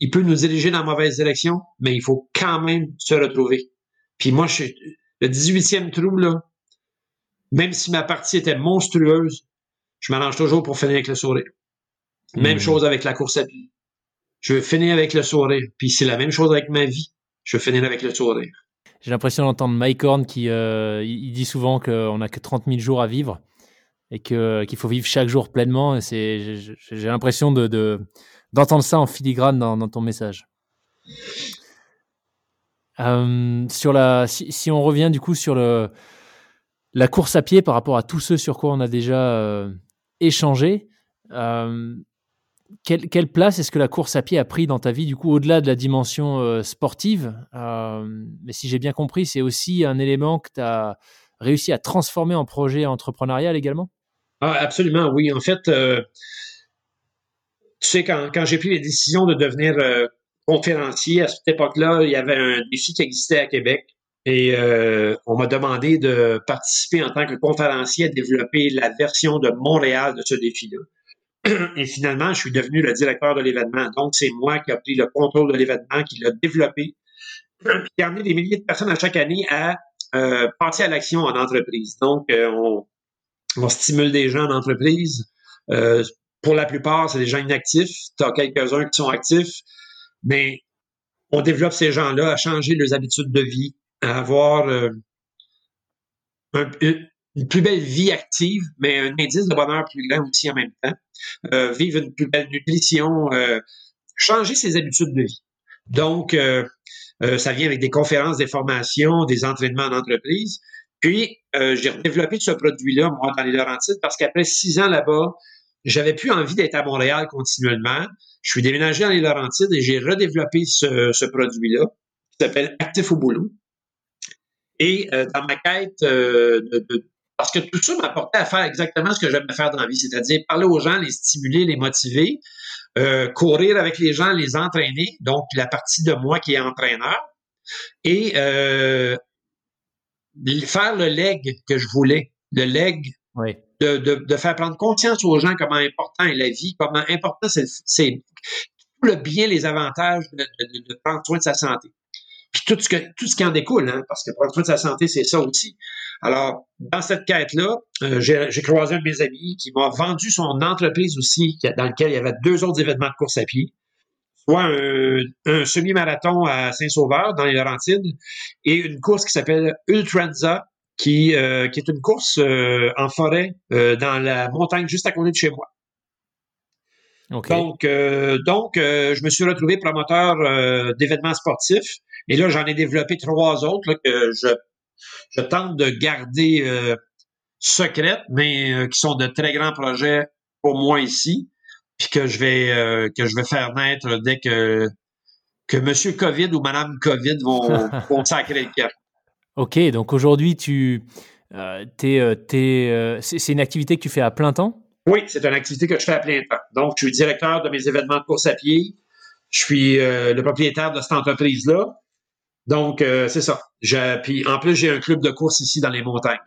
[0.00, 3.70] il peut nous diriger dans la mauvaise direction, mais il faut quand même se retrouver.
[4.18, 4.64] Puis moi, je,
[5.20, 6.42] le 18e trou, là,
[7.52, 9.46] même si ma partie était monstrueuse,
[10.00, 11.46] je m'arrange toujours pour finir avec le sourire.
[12.34, 12.60] Même hmm.
[12.60, 13.70] chose avec la course à pied.
[14.40, 15.68] Je veux finir avec le sourire.
[15.78, 17.12] Puis c'est la même chose avec ma vie.
[17.44, 18.52] Je veux finir avec le sourire.
[19.02, 22.78] J'ai l'impression d'entendre Mike Horn qui euh, il dit souvent qu'on n'a que 30 000
[22.78, 23.40] jours à vivre
[24.12, 25.98] et qu'il faut vivre chaque jour pleinement.
[26.00, 28.00] J'ai l'impression de
[28.52, 30.46] d'entendre ça en filigrane dans, ton message.
[33.00, 35.90] Euh, sur la si, si, on revient du coup sur le
[36.92, 39.72] la course à pied par rapport à tous ceux sur quoi on a déjà euh,
[40.20, 40.88] échangé.
[42.84, 45.32] Quelle, place est-ce que la course à pied a pris dans ta vie, du coup,
[45.32, 48.04] au-delà de la dimension euh, sportive euh,
[48.44, 50.98] Mais si j'ai bien compris, c'est aussi un élément que tu as
[51.40, 53.90] réussi à transformer en projet entrepreneurial également?
[54.40, 55.32] Ah, Absolument, oui.
[55.32, 56.02] En fait, euh,
[57.80, 59.74] tu sais, quand, quand j'ai pris les décisions de devenir
[60.46, 63.86] conférencier, à cette époque-là, il y avait un défi qui existait à Québec.
[64.24, 64.56] Et
[65.26, 70.14] on m'a demandé de participer en tant que conférencier à développer la version de Montréal
[70.14, 70.78] de ce défi-là.
[71.76, 73.90] Et finalement, je suis devenu le directeur de l'événement.
[73.96, 76.94] Donc, c'est moi qui ai pris le contrôle de l'événement, qui l'a développé,
[77.64, 79.76] qui a amené des milliers de personnes à chaque année à
[80.14, 81.96] euh, passer à l'action en entreprise.
[82.00, 82.86] Donc, euh, on,
[83.56, 85.26] on, stimule des gens en entreprise.
[85.70, 86.04] Euh,
[86.42, 87.96] pour la plupart, c'est des gens inactifs.
[88.18, 89.60] Tu as quelques-uns qui sont actifs,
[90.22, 90.60] mais
[91.30, 94.90] on développe ces gens-là à changer leurs habitudes de vie, à avoir euh,
[96.52, 96.70] un,
[97.34, 100.72] une plus belle vie active, mais un indice de bonheur plus grand aussi en même
[100.82, 100.92] temps.
[101.52, 103.60] Euh, vivre une plus belle nutrition, euh,
[104.16, 105.42] changer ses habitudes de vie.
[105.86, 106.66] Donc, euh,
[107.38, 110.60] ça vient avec des conférences, des formations, des entraînements en entreprise.
[111.00, 115.32] Puis, j'ai développé ce produit-là, moi, dans les Laurentides, parce qu'après six ans là-bas,
[115.84, 118.06] j'avais plus envie d'être à Montréal continuellement.
[118.42, 121.86] Je suis déménagé dans les Laurentides et j'ai redéveloppé ce, ce produit-là,
[122.32, 123.52] qui s'appelle Actif au boulot.
[124.80, 129.20] Et dans ma quête de, de, parce que tout ça m'apportait à faire exactement ce
[129.20, 132.38] que j'aime faire dans la vie, c'est-à-dire parler aux gens, les stimuler, les motiver,
[132.98, 137.20] euh, courir avec les gens, les entraîner, donc la partie de moi qui est entraîneur,
[138.04, 139.16] et euh,
[140.66, 143.02] faire le leg que je voulais, le leg
[143.80, 148.22] de, de, faire prendre conscience aux gens comment important est la vie, comment important c'est
[149.02, 150.44] tout le bien, les avantages de,
[150.88, 151.88] de, prendre soin de sa santé.
[152.52, 154.66] Puis tout ce, que, tout ce qui en découle, hein, parce que prendre soin de
[154.66, 155.76] sa santé, c'est ça aussi.
[156.20, 160.60] Alors, dans cette quête-là, euh, j'ai croisé un de mes amis qui m'a vendu son
[160.60, 163.72] entreprise aussi, dans lequel il y avait deux autres événements de course à pied,
[164.36, 164.64] soit
[165.46, 168.04] un, semi-marathon à Saint-Sauveur, dans les Laurentides,
[168.64, 170.66] et une course qui s'appelle Ultranza,
[170.98, 175.30] qui, euh, qui est une course euh, en forêt dans la montagne juste à côté
[175.30, 175.66] de chez moi.
[177.30, 177.86] Donc,
[178.44, 180.36] donc je me suis retrouvé promoteur
[180.98, 182.02] d'événements sportifs.
[182.28, 184.48] Et là, j'en ai développé trois autres que je
[185.30, 186.96] je tente de garder euh,
[187.58, 190.26] secrètes, mais euh, qui sont de très grands projets
[190.62, 191.48] pour moi ici,
[191.96, 194.88] puis que je vais euh, que je vais faire naître dès que
[195.68, 198.90] que Monsieur Covid ou Madame Covid vont, vont sacrer le cœur.
[199.56, 201.02] Ok, donc aujourd'hui tu
[201.54, 201.84] euh,
[203.20, 204.82] c'est une activité que tu fais à plein temps?
[205.06, 206.56] Oui, c'est une activité que je fais à plein temps.
[206.74, 208.96] Donc, je suis directeur de mes événements de course à pied.
[209.50, 211.92] Je suis le propriétaire de cette entreprise-là.
[212.66, 213.60] Donc, c'est ça.
[214.22, 216.38] puis en plus, j'ai un club de course ici dans les montagnes.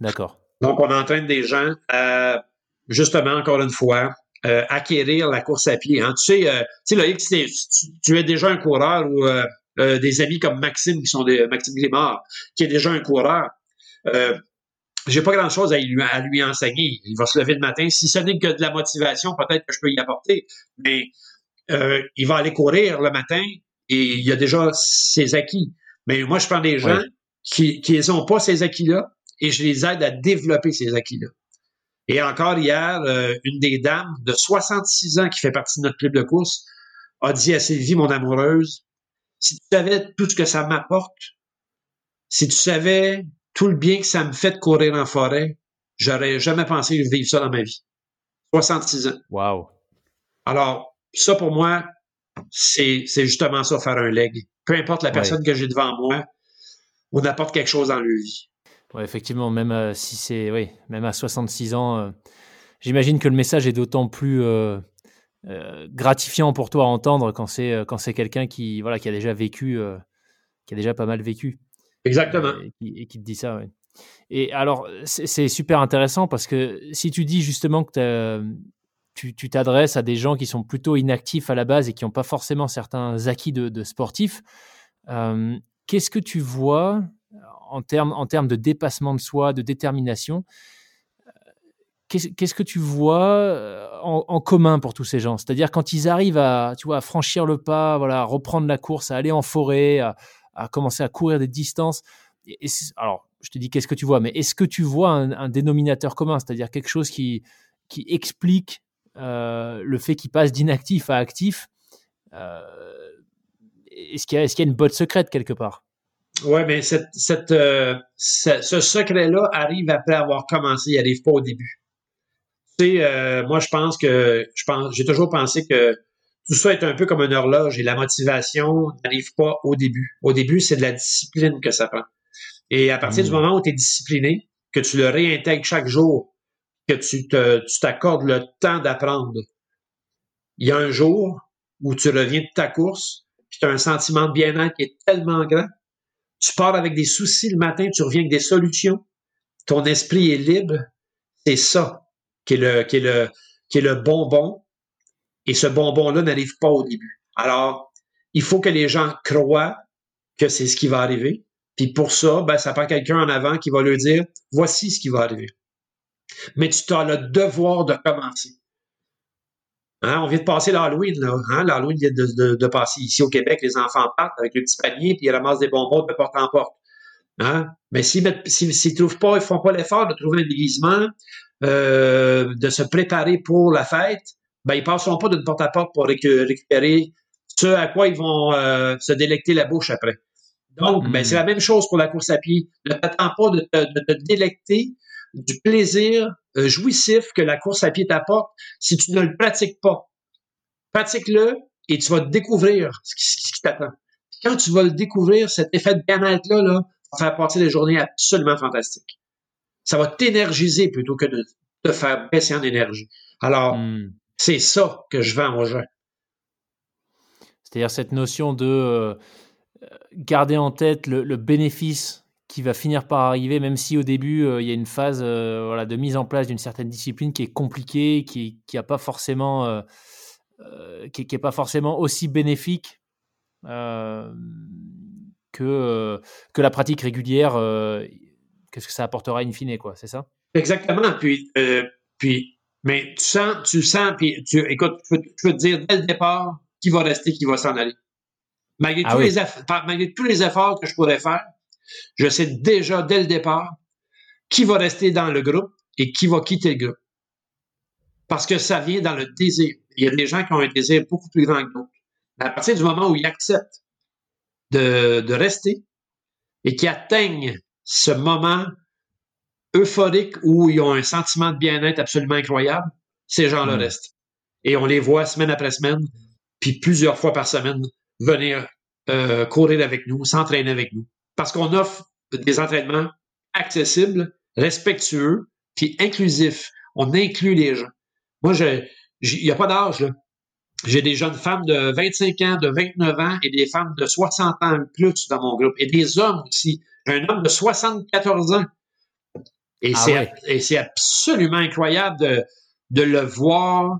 [0.00, 0.38] D'accord.
[0.60, 2.44] Donc, on entraîne des gens à,
[2.88, 4.14] justement, encore une fois,
[4.44, 6.00] euh, acquérir la course à pied.
[6.00, 6.14] Hein.
[6.18, 7.46] Tu sais, euh, tu, sais
[8.02, 11.74] tu, es déjà un coureur ou euh, des amis comme Maxime, qui sont des Maxime
[11.74, 12.22] Glimard,
[12.56, 13.50] qui est déjà un coureur.
[14.08, 14.36] Euh,
[15.06, 17.00] j'ai pas grand chose à lui, à lui enseigner.
[17.04, 17.88] Il va se lever le matin.
[17.88, 20.46] Si ce n'est que de la motivation, peut-être que je peux y apporter.
[20.78, 21.06] Mais
[22.16, 23.42] il va aller courir le matin
[23.92, 25.74] et il y a déjà ses acquis.
[26.06, 27.00] Mais moi, je prends des gens
[27.44, 29.08] qui qui n'ont pas ces acquis-là
[29.40, 31.28] et je les aide à développer ces acquis-là.
[32.08, 35.98] Et encore hier, euh, une des dames de 66 ans qui fait partie de notre
[35.98, 36.64] club de course
[37.20, 38.84] a dit à Sylvie, mon amoureuse,
[39.38, 41.12] si tu savais tout ce que ça m'apporte,
[42.28, 45.58] si tu savais tout le bien que ça me fait de courir en forêt,
[45.96, 47.84] j'aurais jamais pensé vivre ça dans ma vie.
[48.54, 49.18] 66 ans.
[49.30, 49.68] Wow.
[50.44, 51.84] Alors, ça pour moi,
[52.50, 54.32] c'est, justement ça, faire un leg.
[54.64, 56.24] Peu importe la personne que j'ai devant moi,
[57.12, 58.48] on apporte quelque chose dans leur vie
[59.00, 62.10] effectivement, même euh, si c'est, oui, même à 66 ans, euh,
[62.80, 64.80] j'imagine que le message est d'autant plus euh,
[65.88, 69.32] gratifiant pour toi à entendre quand c'est quand c'est quelqu'un qui voilà qui a déjà
[69.34, 69.80] vécu,
[70.66, 71.58] qui a déjà pas mal vécu.
[72.04, 72.52] Exactement.
[72.80, 73.60] Et qui, te dit ça.
[74.30, 78.44] Et alors, c'est super intéressant parce que si tu dis justement que
[79.14, 82.10] tu t'adresses à des gens qui sont plutôt inactifs à la base et qui n'ont
[82.10, 84.42] pas forcément certains acquis de, sportifs,
[85.86, 87.02] qu'est-ce que tu vois
[87.72, 90.44] en termes en termes de dépassement de soi, de détermination.
[91.26, 91.30] Euh,
[92.08, 95.38] qu'est-ce que tu vois euh, en, commun pour tous ces gens?
[95.38, 99.16] C'est-à-dire quand ils arrivent à, tu franchir le pas, voilà, à reprendre la course, à
[99.16, 100.16] aller en forêt, à,
[100.70, 102.02] commencer à courir des distances.
[102.96, 106.14] Alors, je te dis qu'est-ce que tu vois, mais est-ce que tu vois un, dénominateur
[106.14, 107.42] commun, c'est-à-dire quelque chose qui,
[108.06, 111.68] explique euh, le fait qu'ils passent d'inactif à actif
[112.32, 115.84] Est-ce qu'il y, y, a une botte secrète quelque part?
[116.44, 121.40] Oui, mais cette, cette, euh, ce, secret-là arrive après avoir commencé, il n'arrive pas au
[121.40, 121.80] début.
[122.78, 125.94] Tu sais, euh, moi, je pense que, je pense, j'ai toujours pensé que
[126.48, 130.16] tout ça est un peu comme une horloge et la motivation n'arrive pas au début.
[130.22, 132.02] Au début, c'est de la discipline que ça prend.
[132.70, 133.34] Et à partir du mmh.
[133.34, 136.31] moment où tu es discipliné, que tu le réintègres chaque jour,
[136.98, 137.28] tu
[137.80, 139.40] t'accordes le temps d'apprendre,
[140.58, 141.40] il y a un jour
[141.80, 144.96] où tu reviens de ta course, puis tu as un sentiment de bien-être qui est
[145.04, 145.66] tellement grand
[146.42, 149.06] tu pars avec des soucis le matin, tu reviens avec des solutions.
[149.66, 150.76] Ton esprit est libre.
[151.46, 152.08] C'est ça
[152.44, 152.82] qui est le,
[153.68, 154.64] qui est bonbon.
[155.46, 157.22] Et ce bonbon-là n'arrive pas au début.
[157.36, 157.92] Alors,
[158.34, 159.76] il faut que les gens croient
[160.36, 161.46] que c'est ce qui va arriver.
[161.76, 164.98] Puis pour ça, ben, ça prend quelqu'un en avant qui va leur dire, voici ce
[164.98, 165.46] qui va arriver.
[166.56, 168.50] Mais tu as le devoir de commencer.
[170.02, 171.36] Hein, on vient de passer l'Halloween, là.
[171.50, 171.64] Hein?
[171.64, 173.60] L'Halloween vient de, de, passer ici au Québec.
[173.62, 176.48] Les enfants partent avec le petit panier, puis ils ramassent des bonbons de porte en
[176.48, 176.74] porte.
[177.38, 177.68] Hein?
[177.92, 181.06] Mais s'ils ne trouvent pas, ils font pas l'effort de trouver un déguisement,
[181.62, 184.22] euh, de se préparer pour la fête,
[184.64, 187.12] ben ils passeront pas d'une porte à porte pour récupérer
[187.56, 190.16] ce à quoi ils vont euh, se délecter la bouche après.
[190.78, 192.68] Donc, ben, c'est la même chose pour la course à pied.
[192.86, 194.94] Ne t'attends pas de te délecter
[195.34, 199.80] du plaisir euh, jouissif que la course à pied t'apporte si tu ne le pratiques
[199.80, 200.10] pas.
[200.92, 201.56] Pratique-le
[201.88, 203.90] et tu vas découvrir ce qui, t'attend.
[204.44, 206.80] Quand tu vas le découvrir, cet effet de bien-être-là, là,
[207.12, 209.20] va faire passer des journées absolument fantastiques.
[209.84, 211.44] Ça va t'énergiser plutôt que de
[211.82, 213.08] te faire baisser en énergie.
[213.40, 214.12] Alors, hmm.
[214.36, 215.84] c'est ça que je vends aux gens.
[217.64, 219.14] C'est-à-dire cette notion de euh,
[220.12, 222.21] garder en tête le bénéfice
[222.52, 225.22] qui va finir par arriver, même si au début, euh, il y a une phase
[225.24, 228.98] euh, voilà, de mise en place d'une certaine discipline qui est compliquée, qui n'a pas
[228.98, 229.64] forcément,
[230.60, 233.00] euh, qui, est pas forcément aussi bénéfique
[233.64, 234.30] que,
[236.52, 237.54] que la pratique régulière.
[238.70, 240.26] Qu'est-ce que ça apportera in fine, quoi, c'est ça?
[240.52, 241.10] Exactement.
[241.18, 241.50] Puis,
[242.18, 246.06] puis, mais tu sens, tu sens, puis tu, écoute, je peux, te dire dès le
[246.06, 247.94] départ qui va rester, qui va s'en aller.
[248.78, 249.36] Malgré, ah tous les
[249.86, 251.46] malgré tous les efforts que je pourrais faire,
[252.16, 253.70] je sais déjà dès le départ
[254.48, 256.98] qui va rester dans le groupe et qui va quitter le groupe.
[258.28, 259.74] Parce que ça vient dans le désir.
[259.96, 261.90] Il y a des gens qui ont un désir beaucoup plus grand que d'autres.
[262.38, 263.82] À partir du moment où ils acceptent
[264.70, 265.84] de, rester
[266.64, 268.66] et qui atteignent ce moment
[269.74, 272.90] euphorique où ils ont un sentiment de bien-être absolument incroyable,
[273.26, 273.80] ces gens-là mm.
[273.80, 274.16] restent.
[274.64, 276.00] Et on les voit semaine après semaine,
[276.60, 277.82] puis plusieurs fois par semaine,
[278.20, 278.66] venir
[279.10, 281.06] euh, courir avec nous, s'entraîner avec nous
[281.36, 283.10] parce qu'on offre des entraînements
[283.52, 286.70] accessibles, respectueux, puis inclusifs.
[286.94, 287.88] On inclut les gens.
[288.42, 290.10] Moi, il n'y a pas d'âge, là.
[290.84, 294.56] j'ai des jeunes femmes de 25 ans, de 29 ans et des femmes de 60
[294.60, 295.74] ans plus dans mon groupe.
[295.78, 296.82] Et des hommes aussi.
[297.06, 298.64] Un homme de 74 ans.
[299.80, 300.26] Et ah
[300.60, 302.44] c'est absolument incroyable de,
[302.90, 303.98] de le voir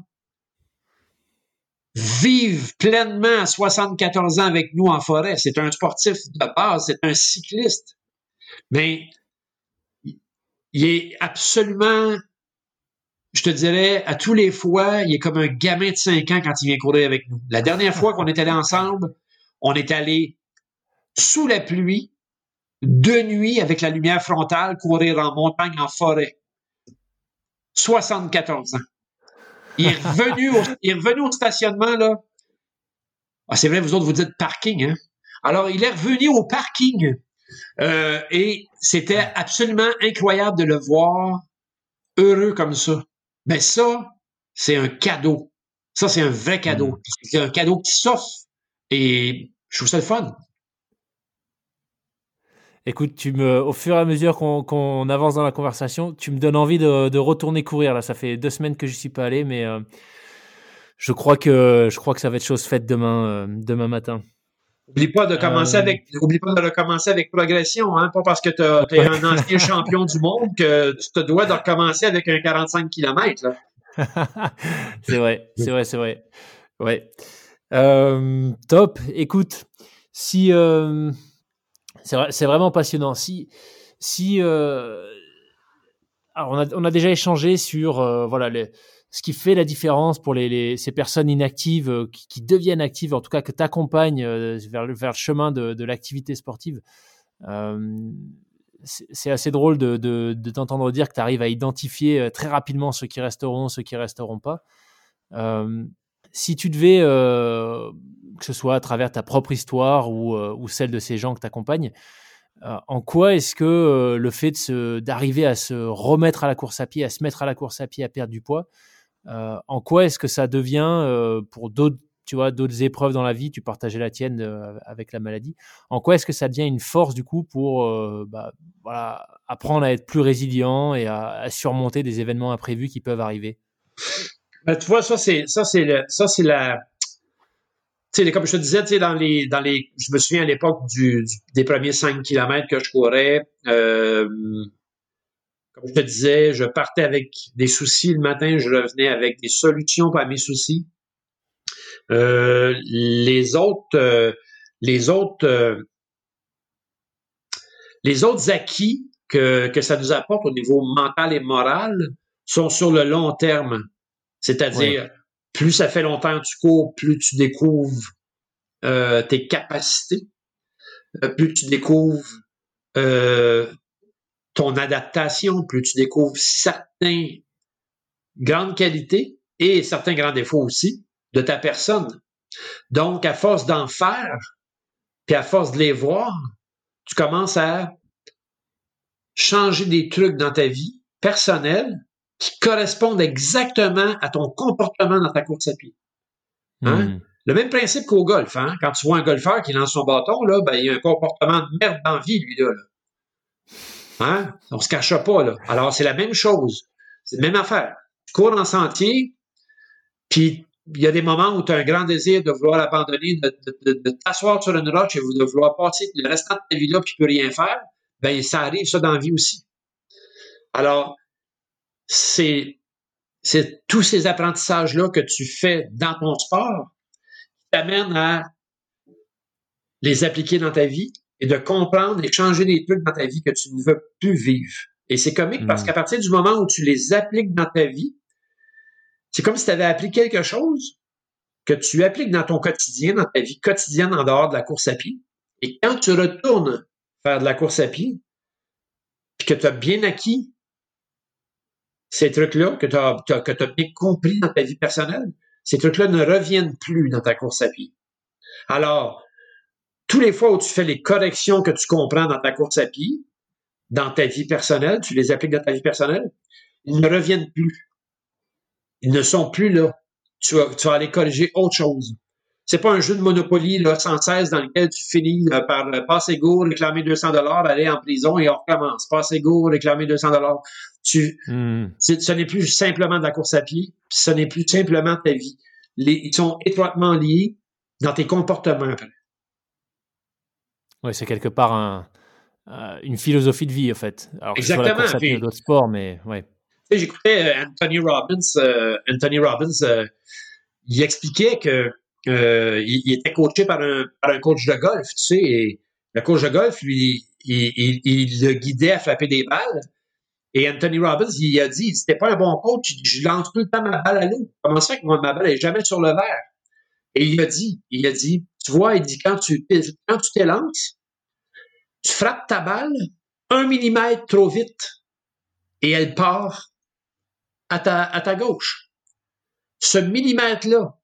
[1.95, 5.37] vivre pleinement à 74 ans avec nous en forêt.
[5.37, 7.97] C'est un sportif de base, c'est un cycliste.
[8.71, 9.09] Mais
[10.73, 12.17] il est absolument,
[13.33, 16.41] je te dirais, à tous les fois, il est comme un gamin de 5 ans
[16.43, 17.41] quand il vient courir avec nous.
[17.51, 19.15] La dernière fois qu'on est allé ensemble,
[19.61, 20.39] on est allé
[21.19, 22.11] sous la pluie,
[22.81, 26.39] de nuit, avec la lumière frontale, courir en montagne, en forêt.
[27.75, 28.79] 74 ans.
[29.79, 32.17] Il est revenu au, il est revenu au stationnement, là.
[33.49, 34.95] Ah, c'est vrai, vous autres, vous dites parking, hein?
[35.43, 37.17] Alors, il est revenu au parking.
[37.81, 41.41] Euh, et c'était absolument incroyable de le voir
[42.17, 43.03] heureux comme ça.
[43.47, 44.09] Mais ça,
[44.55, 45.51] c'est un cadeau.
[45.95, 46.93] Ça, c'est un vrai cadeau.
[46.93, 47.01] Mm.
[47.23, 48.47] C'est un cadeau qui s'offre.
[48.91, 50.37] Et je trouve ça le fun.
[52.85, 56.39] Écoute, tu me, au fur et à mesure qu'on avance dans la conversation, tu me
[56.39, 57.95] donnes envie de, retourner courir.
[57.95, 59.79] Là, ça fait deux semaines que je suis pas allé, mais euh,
[60.97, 64.23] je crois que je crois que ça va être chose faite demain, euh, demain matin.
[64.89, 65.81] Oublie pas de commencer euh.
[65.81, 68.11] avec, oublie pas de recommencer avec progression, hein.
[68.13, 71.53] Pas parce que tu es un ancien champion du monde que tu te dois de
[71.53, 73.47] recommencer avec un 45 km,
[75.03, 76.25] c'est vrai, c'est vrai, c'est vrai.
[76.81, 77.11] Ouais.
[78.69, 78.99] top.
[79.15, 79.67] Écoute,
[80.11, 80.51] si,
[82.05, 83.15] c'est vraiment passionnant.
[83.15, 83.49] Si,
[83.99, 85.07] si euh,
[86.35, 88.51] alors on a, déjà échangé sur euh, voilà
[89.11, 93.29] ce qui fait la différence pour ces personnes inactives euh, qui, deviennent actives, en tout
[93.29, 96.81] cas que tu accompagnes vers, le, chemin de, l'activité sportive.
[98.85, 102.93] c'est assez drôle de, de, de t'entendre dire que tu arrives à identifier très rapidement
[102.93, 104.63] ceux qui resteront, ceux qui resteront pas.
[106.33, 107.03] si tu devais
[108.39, 111.41] que ce soit à travers ta propre histoire ou, euh, celle de ces gens que
[111.41, 111.93] tu accompagnes.
[112.63, 116.81] Euh, en quoi est-ce que euh, le fait d'arriver à se remettre à la course
[116.81, 118.69] à pied, à se mettre à la course à pied, à perdre du poids,
[119.27, 123.51] en quoi est-ce que ça devient pour d'autres tu vois d'autres épreuves dans la vie,
[123.51, 124.41] tu partageais la tienne
[124.85, 125.57] avec la maladie.
[125.91, 127.85] En quoi est-ce que ça devient une force du coup pour
[128.27, 128.53] bah,
[129.49, 133.59] apprendre à être plus résilient et à, surmonter des événements imprévus qui peuvent arriver?
[134.65, 136.81] Ben, Tu vois, ça c'est ça c'est ça c'est la
[138.13, 141.25] sais, comme je te disais, dans les, dans les, je me souviens à l'époque du,
[141.55, 144.29] des premiers 5 kilomètres que je courais, euh,
[145.73, 149.49] comme je te disais, je partais avec des soucis le matin, je revenais avec des
[149.49, 150.87] solutions pour mes soucis.
[152.11, 154.33] Euh, les autres, euh,
[154.83, 155.79] les autres,
[158.05, 161.97] les autres acquis que, que ça nous apporte au niveau mental et moral
[162.45, 163.83] sont sur le long terme.
[164.41, 165.09] C'est-à-dire,
[165.53, 168.13] plus ça fait longtemps que tu cours, plus tu découvres
[168.85, 170.29] euh, tes capacités,
[171.23, 172.27] euh, plus tu découvres
[172.97, 173.73] euh,
[174.55, 177.43] ton adaptation, plus tu découvres certaines
[178.37, 182.21] grandes qualités et certains grands défauts aussi de ta personne.
[182.91, 184.39] Donc, à force d'en faire,
[185.27, 186.35] puis à force de les voir,
[187.05, 187.93] tu commences à
[189.35, 191.97] changer des trucs dans ta vie personnelle
[192.43, 195.95] qui correspondent exactement à ton comportement dans ta course à pied.
[196.83, 197.05] Hein?
[197.05, 197.21] Hmm.
[197.47, 198.57] Le même principe qu'au golf.
[198.57, 198.75] Hein?
[198.81, 201.61] Quand tu vois un golfeur qui lance son bâton, là, ben, il a un comportement
[201.61, 202.73] de merde dans vie, lui, là.
[204.19, 204.55] Hein?
[204.73, 205.55] On se cache pas, là.
[205.69, 206.89] Alors, c'est la même chose.
[207.25, 207.95] C'est la même affaire.
[208.27, 209.35] Tu cours en sentier,
[210.29, 210.67] puis
[210.97, 214.11] il y a des moments où tu as un grand désir de vouloir abandonner, de,
[214.25, 217.15] t'asseoir sur une roche et de vouloir passer le restant de ta vie là, puis
[217.15, 217.79] tu peux rien faire.
[218.21, 219.65] Ben, ça arrive, ça, dans la vie aussi.
[220.73, 221.17] Alors,
[222.07, 222.81] c'est,
[223.43, 226.91] c'est tous ces apprentissages-là que tu fais dans ton sport
[227.55, 228.45] qui t'amènent à
[230.03, 233.43] les appliquer dans ta vie et de comprendre et changer des trucs dans ta vie
[233.43, 234.75] que tu ne veux plus vivre.
[235.09, 235.87] Et c'est comique parce hmm.
[235.87, 238.17] qu'à partir du moment où tu les appliques dans ta vie,
[239.31, 240.99] c'est comme si tu avais appris quelque chose
[241.65, 244.89] que tu appliques dans ton quotidien, dans ta vie quotidienne en dehors de la course
[244.89, 245.19] à pied.
[245.61, 246.85] Et quand tu retournes
[247.23, 248.21] faire de la course à pied,
[249.39, 250.53] puis que tu as bien acquis
[252.13, 255.33] ces trucs-là que tu as, bien compris dans ta vie personnelle,
[255.65, 257.95] ces trucs-là ne reviennent plus dans ta course à pied.
[258.69, 259.25] Alors,
[260.09, 262.87] tous les fois où tu fais les corrections que tu comprends dans ta course à
[262.87, 263.25] pied,
[263.89, 266.31] dans ta vie personnelle, tu les appliques dans ta vie personnelle,
[266.85, 267.89] ils ne reviennent plus.
[269.01, 269.99] Ils ne sont plus là.
[270.39, 272.15] Tu vas, aller corriger autre chose.
[272.67, 276.37] C'est pas un jeu de Monopoly là, sans cesse dans lequel tu finis par passer
[276.37, 279.07] go, réclamer 200 dollars, aller en prison et on recommence.
[279.09, 280.63] Passer go, réclamer 200 dollars.
[281.03, 281.89] Tu, hmm.
[281.99, 285.59] ce n'est plus simplement de la course à pied, ce n'est plus simplement ta vie.
[285.97, 287.57] ils sont étroitement liés
[288.01, 289.09] dans tes comportements après.
[291.03, 292.09] Oui, c'est quelque part un,
[292.69, 294.31] euh, une philosophie de vie, en fait.
[294.41, 295.39] Alors, Exactement.
[295.41, 296.45] D'autres sports, mais ouais.
[296.91, 298.39] J'écoutais euh, Anthony Robbins.
[298.57, 300.07] Euh, Anthony Robbins,
[300.87, 301.91] il expliquait que
[302.27, 305.81] il, était coaché par un, par un coach de golf, tu sais, et
[306.15, 309.81] le coach de golf, lui, il, il, le guidait à frapper des balles.
[310.55, 313.71] Et Anthony Robbins, il a dit, c'était pas un bon coach, je lance tout le
[313.71, 314.53] temps ma balle à l'eau.
[314.61, 316.43] Comment ça que ma balle est jamais sur le verre?
[317.15, 319.67] Et il a dit, il a dit, tu vois, il dit, quand tu,
[320.07, 320.99] quand tu t'élances,
[322.03, 322.93] tu frappes ta balle
[323.51, 325.03] un millimètre trop vite
[325.83, 326.71] et elle part
[327.69, 328.91] à ta, à ta gauche.
[329.79, 330.99] Ce millimètre-là,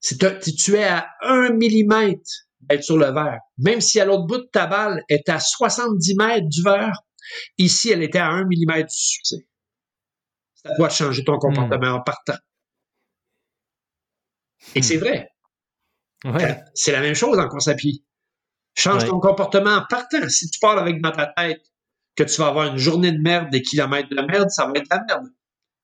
[0.00, 4.38] si tu es à un millimètre d'être sur le verre, même si à l'autre bout
[4.38, 7.00] de ta balle est à 70 mètres du verre,
[7.58, 9.46] ici, elle était à un millimètre du succès.
[10.54, 12.38] Ça doit changer ton comportement en partant.
[14.74, 15.30] Et c'est vrai.
[16.74, 18.04] C'est la même chose en course à pied.
[18.76, 20.28] Change ton comportement en partant.
[20.28, 21.62] Si tu pars avec dans ta tête
[22.16, 24.84] que tu vas avoir une journée de merde, des kilomètres de merde, ça va être
[24.84, 25.26] de la merde.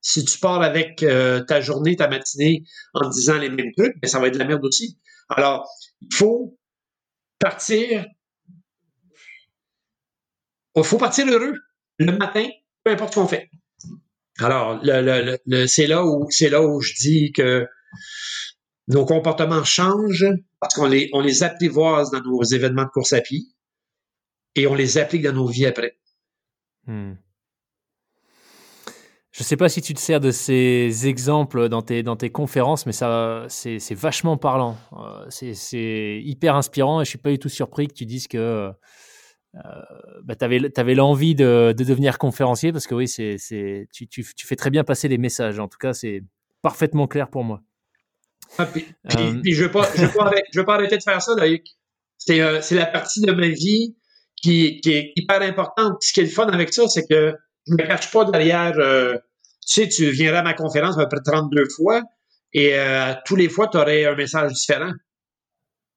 [0.00, 2.64] Si tu pars avec euh, ta journée, ta matinée
[2.94, 4.98] en disant les mêmes trucs, ben, ça va être de la merde aussi.
[5.28, 5.68] Alors,
[6.00, 6.58] il faut
[7.38, 8.06] partir.
[10.76, 11.54] Il faut partir heureux
[11.98, 12.46] le matin,
[12.84, 13.50] peu importe ce qu'on fait.
[14.38, 14.80] Alors,
[15.66, 17.66] c'est là où je dis que
[18.88, 20.26] nos comportements changent
[20.60, 23.42] parce qu'on les, on apprivoise dans nos événements de course à pied
[24.54, 25.98] et on les applique dans nos vies après.
[26.86, 27.14] Hmm.
[29.32, 32.30] Je ne sais pas si tu te sers de ces exemples dans tes, dans tes
[32.30, 34.76] conférences, mais ça, c'est, vachement parlant.
[34.92, 38.26] Euh, c'est, hyper inspirant et je ne suis pas du tout surpris que tu dises
[38.26, 38.70] que euh,
[39.54, 43.36] bah, tu avais, l'envie de, devenir conférencier parce que oui, c'est,
[43.92, 45.58] tu, tu, fais très bien passer les messages.
[45.58, 46.22] En tout cas, c'est
[46.62, 47.62] parfaitement clair pour moi.
[48.58, 51.76] Ah, puis, euh, je ne veux, pas, arrêter de faire ça, Loïc.
[52.30, 53.96] Euh, c'est la partie de ma vie
[54.36, 56.02] qui, est hyper importante.
[56.02, 57.34] ce qui est le fun avec ça, c'est que
[57.66, 58.74] je ne me cache pas derrière.
[58.78, 59.14] Euh,
[59.66, 62.02] tu sais, tu viendrais à ma conférence à peu près 32 fois
[62.52, 62.74] et
[63.26, 64.90] tous les fois, tu aurais un message différent.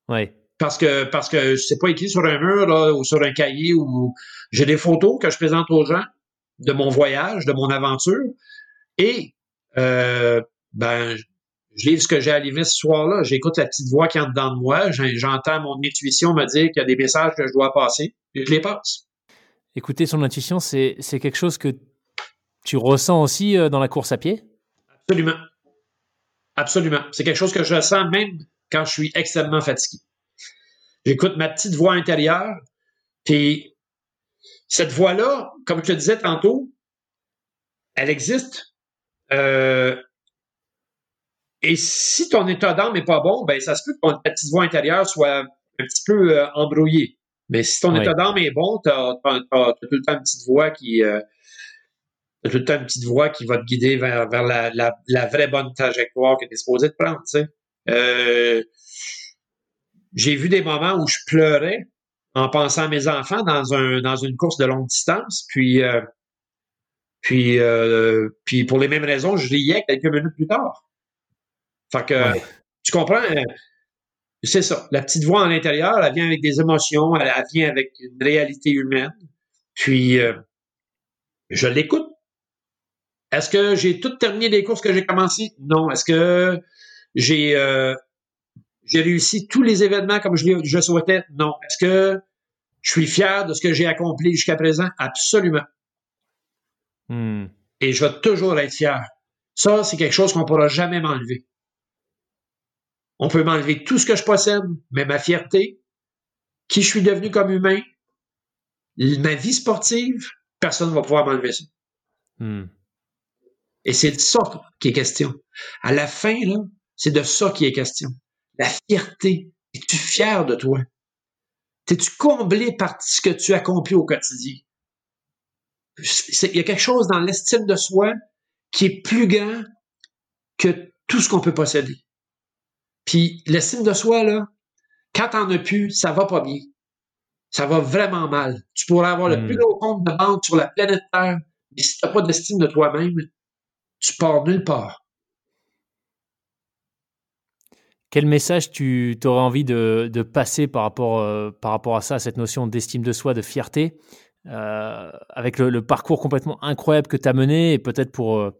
[0.07, 0.29] Oui.
[0.57, 4.13] Parce que parce que c'est pas écrit sur un mur ou sur un cahier ou
[4.51, 6.03] j'ai des photos que je présente aux gens
[6.59, 8.23] de mon voyage, de mon aventure.
[8.97, 9.33] Et
[9.75, 11.17] ben
[11.75, 13.23] je livre ce que j'ai à livrer ce soir-là.
[13.23, 14.91] J'écoute la petite voix qui entre dans de moi.
[14.91, 18.45] J'entends mon intuition me dire qu'il y a des messages que je dois passer et
[18.45, 19.07] je les passe.
[19.75, 21.75] Écouter son intuition, c'est quelque chose que
[22.63, 24.43] tu ressens aussi euh, dans la course à pied?
[25.09, 25.35] Absolument.
[26.55, 27.01] Absolument.
[27.11, 28.37] C'est quelque chose que je ressens même
[28.71, 30.01] quand je suis extrêmement fatigué.
[31.05, 32.55] J'écoute ma petite voix intérieure,
[33.25, 33.75] puis
[34.67, 36.71] cette voix-là, comme je te disais tantôt,
[37.95, 38.73] elle existe.
[39.31, 39.95] Euh,
[41.61, 44.51] et si ton état d'âme n'est pas bon, ben ça se peut que ta petite
[44.51, 45.47] voix intérieure soit un
[45.77, 47.17] petit peu euh, embrouillée.
[47.49, 50.71] Mais si ton état d'âme est bon, tu as, tout le temps une petite voix
[50.71, 51.21] qui euh,
[52.45, 55.27] tout le temps une petite voix qui va te guider vers, vers la, la, la
[55.27, 57.21] vraie bonne trajectoire que tu es supposé te prendre.
[57.29, 57.39] Tu
[57.87, 58.65] sais.
[60.15, 61.87] J'ai vu des moments où je pleurais
[62.35, 66.01] en pensant à mes enfants dans un dans une course de longue distance, puis euh,
[67.21, 70.83] puis euh, puis pour les mêmes raisons, je riais quelques minutes plus tard.
[71.93, 72.39] Fait que,
[72.83, 73.21] tu comprends?
[73.21, 73.43] Euh,
[74.43, 74.87] c'est ça.
[74.91, 78.71] La petite voix à l'intérieur, elle vient avec des émotions, elle, vient avec une réalité
[78.71, 79.13] humaine.
[79.75, 80.33] Puis, euh,
[81.49, 82.07] je l'écoute.
[83.31, 85.51] Est-ce que j'ai tout terminé les courses que j'ai commencées?
[85.59, 85.89] Non.
[85.91, 86.59] Est-ce que
[87.15, 87.95] j'ai euh,
[88.85, 91.23] j'ai réussi tous les événements comme je, je souhaitais?
[91.31, 91.53] Non.
[91.63, 92.21] Est-ce que
[92.81, 94.89] je suis fier de ce que j'ai accompli jusqu'à présent?
[94.97, 95.63] Absolument.
[97.09, 97.45] Hmm.
[97.79, 99.01] Et je vais toujours être fier.
[99.55, 101.45] Ça, c'est quelque chose qu'on ne pourra jamais m'enlever.
[103.19, 105.79] On peut m'enlever tout ce que je possède, mais ma fierté,
[106.67, 107.81] qui je suis devenu comme humain,
[108.97, 110.29] ma vie sportive,
[110.59, 111.63] personne ne va pouvoir m'enlever ça.
[112.39, 112.65] Hmm.
[113.85, 114.39] Et c'est de ça
[114.79, 115.33] qui est question.
[115.81, 116.57] À la fin, là,
[116.95, 118.09] c'est de ça qui est question.
[118.57, 119.51] La fierté.
[119.73, 120.79] Es-tu fier de toi?
[121.85, 124.55] T'es-tu comblé par ce que tu accomplis au quotidien?
[125.97, 128.13] Il y a quelque chose dans l'estime de soi
[128.71, 129.63] qui est plus grand
[130.57, 131.95] que tout ce qu'on peut posséder.
[133.05, 134.47] Puis l'estime de soi, là,
[135.13, 136.59] quand t'en as plus, ça va pas bien.
[137.49, 138.63] Ça va vraiment mal.
[138.73, 139.59] Tu pourrais avoir le plus hmm.
[139.59, 141.37] gros compte de banque sur la planète Terre,
[141.75, 143.15] mais si t'as pas d'estime de toi-même,
[143.99, 145.02] tu pars nulle part.
[148.13, 153.01] Quel message tu aurais envie de, passer par rapport, euh, à ça, cette notion d'estime
[153.01, 153.97] de soi, de fierté,
[154.45, 158.51] euh, avec le, parcours complètement incroyable que tu as mené, et peut-être pour, euh,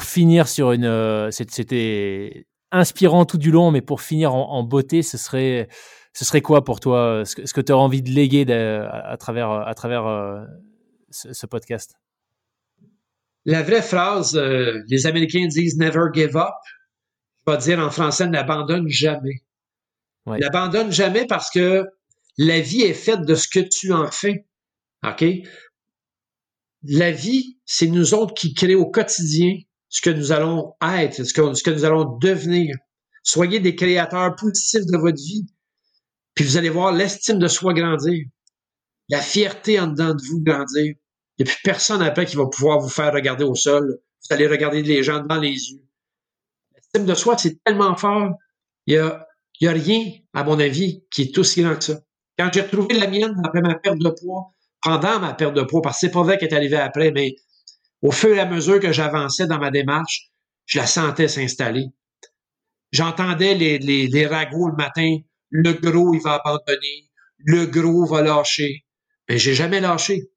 [0.00, 1.28] finir sur une...
[1.30, 5.68] C'était inspirant tout du long, mais pour finir en, beauté, ce serait,
[6.42, 7.22] quoi pour toi?
[7.24, 10.44] Ce que, tu as envie de léguer à, travers, à travers
[11.10, 11.94] ce, podcast?
[13.44, 14.36] La vraie phrase,
[14.88, 16.54] les Américains disent never give up.
[17.56, 19.42] Dire en français, n'abandonne jamais.
[20.26, 21.86] N'abandonne jamais parce que
[22.36, 24.46] la vie est faite de ce que tu en fais.
[25.02, 25.24] OK?
[26.82, 29.56] La vie, c'est nous autres qui créons au quotidien
[29.88, 32.76] ce que nous allons être, ce que, ce que nous allons devenir.
[33.22, 35.46] Soyez des créateurs positifs de votre vie.
[36.34, 38.24] Puis vous allez voir l'estime de soi grandir.
[39.08, 40.94] La fierté en dedans de vous grandir.
[41.38, 43.98] Et puis personne après qui va pouvoir vous faire regarder au sol.
[44.28, 45.87] Vous allez regarder les gens dans les yeux.
[47.06, 48.32] De soi, c'est tellement fort.
[48.86, 49.26] Il y a,
[49.64, 52.00] a rien, à mon avis, qui est aussi grand que ça.
[52.38, 55.82] Quand j'ai retrouvé la mienne après ma perte de poids, pendant ma perte de poids,
[55.82, 57.34] parce que c'est pas vrai qu'elle est arrivée après, mais
[58.02, 60.30] au fur et à mesure que j'avançais dans ma démarche,
[60.66, 61.86] je la sentais s'installer.
[62.92, 65.18] J'entendais les, les, les ragots le matin,
[65.50, 68.84] le gros, il va abandonner, le gros va lâcher.
[69.28, 70.30] Mais j'ai jamais lâché.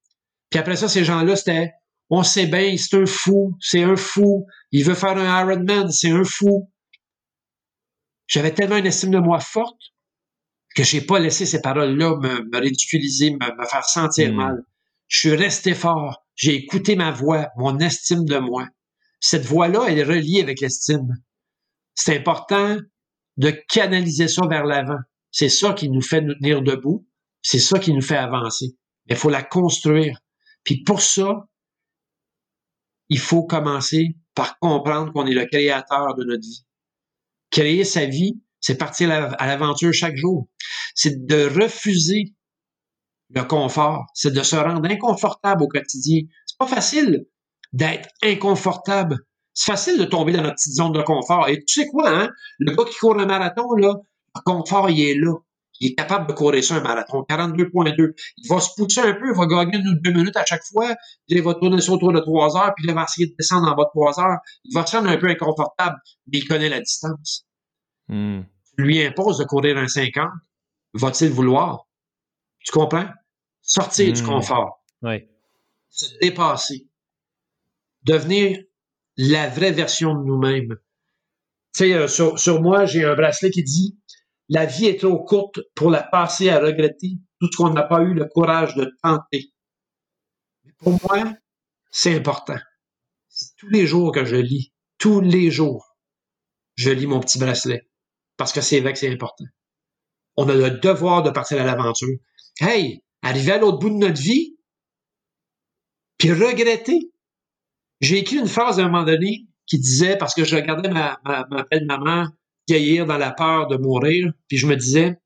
[0.49, 1.73] Puis après ça, ces gens-là, c'était,
[2.11, 6.11] on sait bien, c'est un fou, c'est un fou, il veut faire un Ironman, c'est
[6.11, 6.69] un fou.
[8.27, 9.79] J'avais tellement une estime de moi forte
[10.75, 14.35] que j'ai pas laissé ces paroles-là me, ridiculiser, me, faire sentir hmm.
[14.35, 14.63] mal.
[15.07, 16.25] Je suis resté fort.
[16.35, 18.67] J'ai écouté ma voix, mon estime de moi.
[19.21, 21.07] Cette voix-là, elle est reliée avec l'estime.
[21.95, 22.77] C'est important
[23.37, 24.99] de canaliser ça vers l'avant.
[25.31, 27.07] C'est ça qui nous fait nous tenir debout.
[27.41, 28.75] C'est ça qui nous fait avancer.
[29.07, 30.19] Mais il faut la construire.
[30.63, 31.47] Puis pour ça,
[33.11, 36.65] il faut commencer par comprendre qu'on est le créateur de notre vie.
[37.49, 40.47] Créer sa vie, c'est partir à l'aventure chaque jour.
[40.95, 42.33] C'est de refuser
[43.29, 44.05] le confort.
[44.13, 46.21] C'est de se rendre inconfortable au quotidien.
[46.45, 47.25] C'est pas facile
[47.73, 49.17] d'être inconfortable.
[49.53, 51.49] C'est facile de tomber dans notre petite zone de confort.
[51.49, 52.29] Et tu sais quoi, hein?
[52.59, 53.93] Le gars qui court le marathon, là,
[54.35, 55.33] le confort, il est là.
[55.81, 57.25] Il est capable de courir ça un marathon.
[57.27, 58.13] 42.2.
[58.37, 60.63] Il va se pousser un peu, il va gagner une ou deux minutes à chaque
[60.63, 60.95] fois,
[61.27, 63.67] puis il va tourner sur autour de trois heures, puis il va essayer de descendre
[63.67, 64.37] en bas de trois heures.
[64.63, 67.47] Il va se rendre un peu inconfortable, mais il connaît la distance.
[68.07, 68.41] Hmm.
[68.77, 70.29] Tu lui impose de courir un 50,
[70.93, 71.87] va-t-il vouloir?
[72.59, 73.07] Tu comprends?
[73.63, 74.25] Sortir du hmm.
[74.25, 74.83] confort.
[75.01, 75.27] Oui.
[75.89, 76.87] Se dépasser.
[78.03, 78.59] Devenir
[79.17, 80.75] la vraie version de nous-mêmes.
[81.73, 83.97] Tu sais, euh, sur, sur, moi, j'ai un bracelet qui dit
[84.51, 88.01] La vie est trop courte pour la passer à regretter tout ce qu'on n'a pas
[88.01, 89.53] eu le courage de tenter.
[90.79, 91.23] pour moi,
[91.89, 92.57] c'est important.
[93.29, 94.73] C'est tous les jours que je lis.
[94.97, 95.95] Tous les jours,
[96.75, 97.89] je lis mon petit bracelet.
[98.35, 99.45] Parce que c'est vrai que c'est important.
[100.35, 102.17] On a le devoir de partir à l'aventure.
[102.59, 104.57] Hey, arriver à l'autre bout de notre vie,
[106.17, 106.99] puis regretter.
[108.01, 111.21] J'ai écrit une phrase à un moment donné qui disait, parce que je regardais ma
[111.71, 112.27] belle-maman
[112.67, 115.17] vieillir dans la peur de mourir, puis je me disais,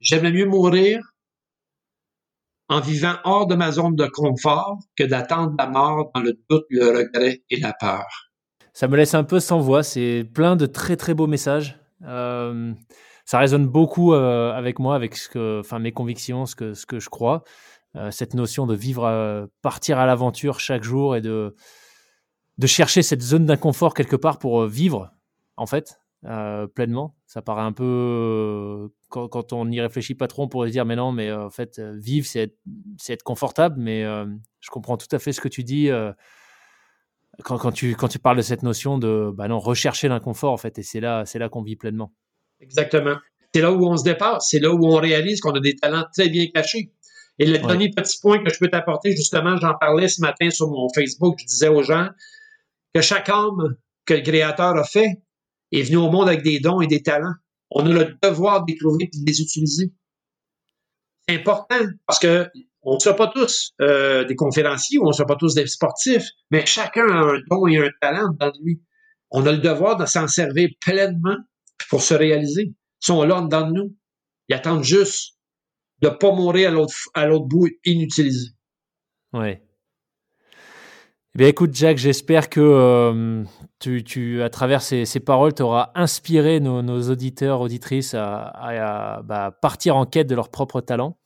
[0.00, 1.00] j'aimerais mieux mourir
[2.68, 6.64] en vivant hors de ma zone de confort que d'attendre la mort dans le doute,
[6.70, 8.06] le regret et la peur.
[8.72, 9.82] Ça me laisse un peu sans voix.
[9.82, 11.78] C'est plein de très très beaux messages.
[12.04, 12.72] Euh,
[13.26, 16.86] ça résonne beaucoup euh, avec moi, avec ce que, enfin, mes convictions, ce que, ce
[16.86, 17.44] que je crois.
[17.94, 21.54] Euh, cette notion de vivre, partir à l'aventure chaque jour et de,
[22.56, 25.10] de chercher cette zone d'inconfort quelque part pour vivre,
[25.58, 26.00] en fait,
[26.74, 27.16] pleinement.
[27.26, 30.96] Ça paraît un peu, quand, on n'y réfléchit pas trop, on pourrait se dire, mais
[30.96, 32.58] non, mais en fait, vivre, c'est être,
[33.08, 34.02] être, confortable, mais
[34.60, 35.90] je comprends tout à fait ce que tu dis
[37.44, 40.56] quand, quand, tu, quand tu parles de cette notion de bah non, rechercher l'inconfort, en
[40.56, 42.12] fait, et c'est là, c'est là qu'on vit pleinement.
[42.60, 43.16] Exactement.
[43.54, 46.04] C'est là où on se dépasse, c'est là où on réalise qu'on a des talents
[46.16, 46.92] très bien cachés.
[47.38, 50.68] Et le dernier petit point que je peux t'apporter, justement, j'en parlais ce matin sur
[50.68, 52.08] mon Facebook, je disais aux gens
[52.94, 55.22] que chaque homme que le Créateur a fait
[55.72, 57.34] est venu au monde avec des dons et des talents.
[57.70, 59.92] On a le devoir de les trouver et de les utiliser.
[61.26, 62.48] C'est important parce que
[62.82, 66.26] on ne soit pas tous euh, des conférenciers, on ne soit pas tous des sportifs,
[66.50, 68.82] mais chacun a un don et un talent dans lui.
[69.30, 71.36] On a le devoir de s'en servir pleinement
[71.88, 72.74] pour se réaliser.
[72.74, 73.96] Ils sont là dedans de nous.
[74.48, 75.36] Ils attendent juste
[76.00, 76.76] de ne pas mourir
[77.14, 78.48] à l'autre bout inutilisé.
[79.32, 79.56] Oui.
[81.34, 83.42] Eh bien, écoute, Jack, j'espère que euh,
[83.78, 89.50] tu, à travers ces, ces paroles, tu auras inspiré nos, auditeurs, auditrices à, à, bah,
[89.62, 91.16] partir en quête de leur propre talent.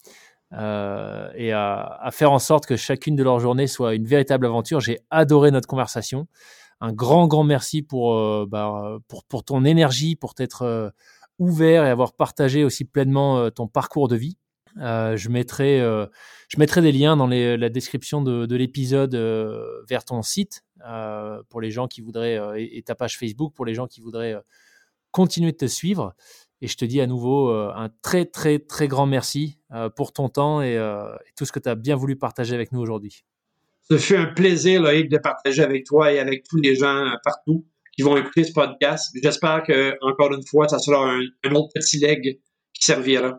[0.53, 4.79] Euh, et à, faire en sorte que chacune de leurs journées soit une véritable aventure.
[4.79, 6.29] J'ai adoré notre conversation.
[6.81, 10.93] Un grand, grand merci pour, euh, bah, pour, ton énergie, pour t'être
[11.41, 14.39] ouvert et avoir partagé aussi pleinement ton parcours de vie.
[14.77, 19.15] Je, mettrai, je mettrai des liens dans la description de, de l'épisode
[19.89, 20.65] vers ton site
[21.49, 24.37] pour les gens qui voudraient, et, ta page Facebook pour les gens qui voudraient
[25.11, 26.15] continuer de te suivre.
[26.63, 29.59] Et je te dis à nouveau un très, très, très grand merci
[29.95, 32.81] pour ton temps et, et tout ce que tu as bien voulu partager avec nous
[32.81, 33.25] aujourd'hui.
[33.89, 37.65] Ce fut un plaisir, Loïc, de partager avec toi et avec tous les gens partout
[37.97, 39.17] qui vont écouter ce podcast.
[39.23, 42.41] J'espère que, encore une fois, ça sera un, autre petit leg
[42.75, 43.39] qui servira.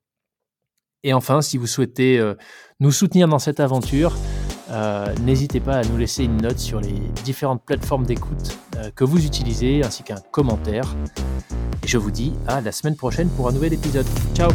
[1.03, 2.35] Et enfin, si vous souhaitez euh,
[2.79, 4.15] nous soutenir dans cette aventure,
[4.69, 8.57] euh, n'hésitez pas à nous laisser une note sur les différentes plateformes d'écoute
[8.95, 10.95] que vous utilisez, ainsi qu'un commentaire.
[11.83, 14.07] Et je vous dis à la semaine prochaine pour un nouvel épisode.
[14.33, 14.49] Ciao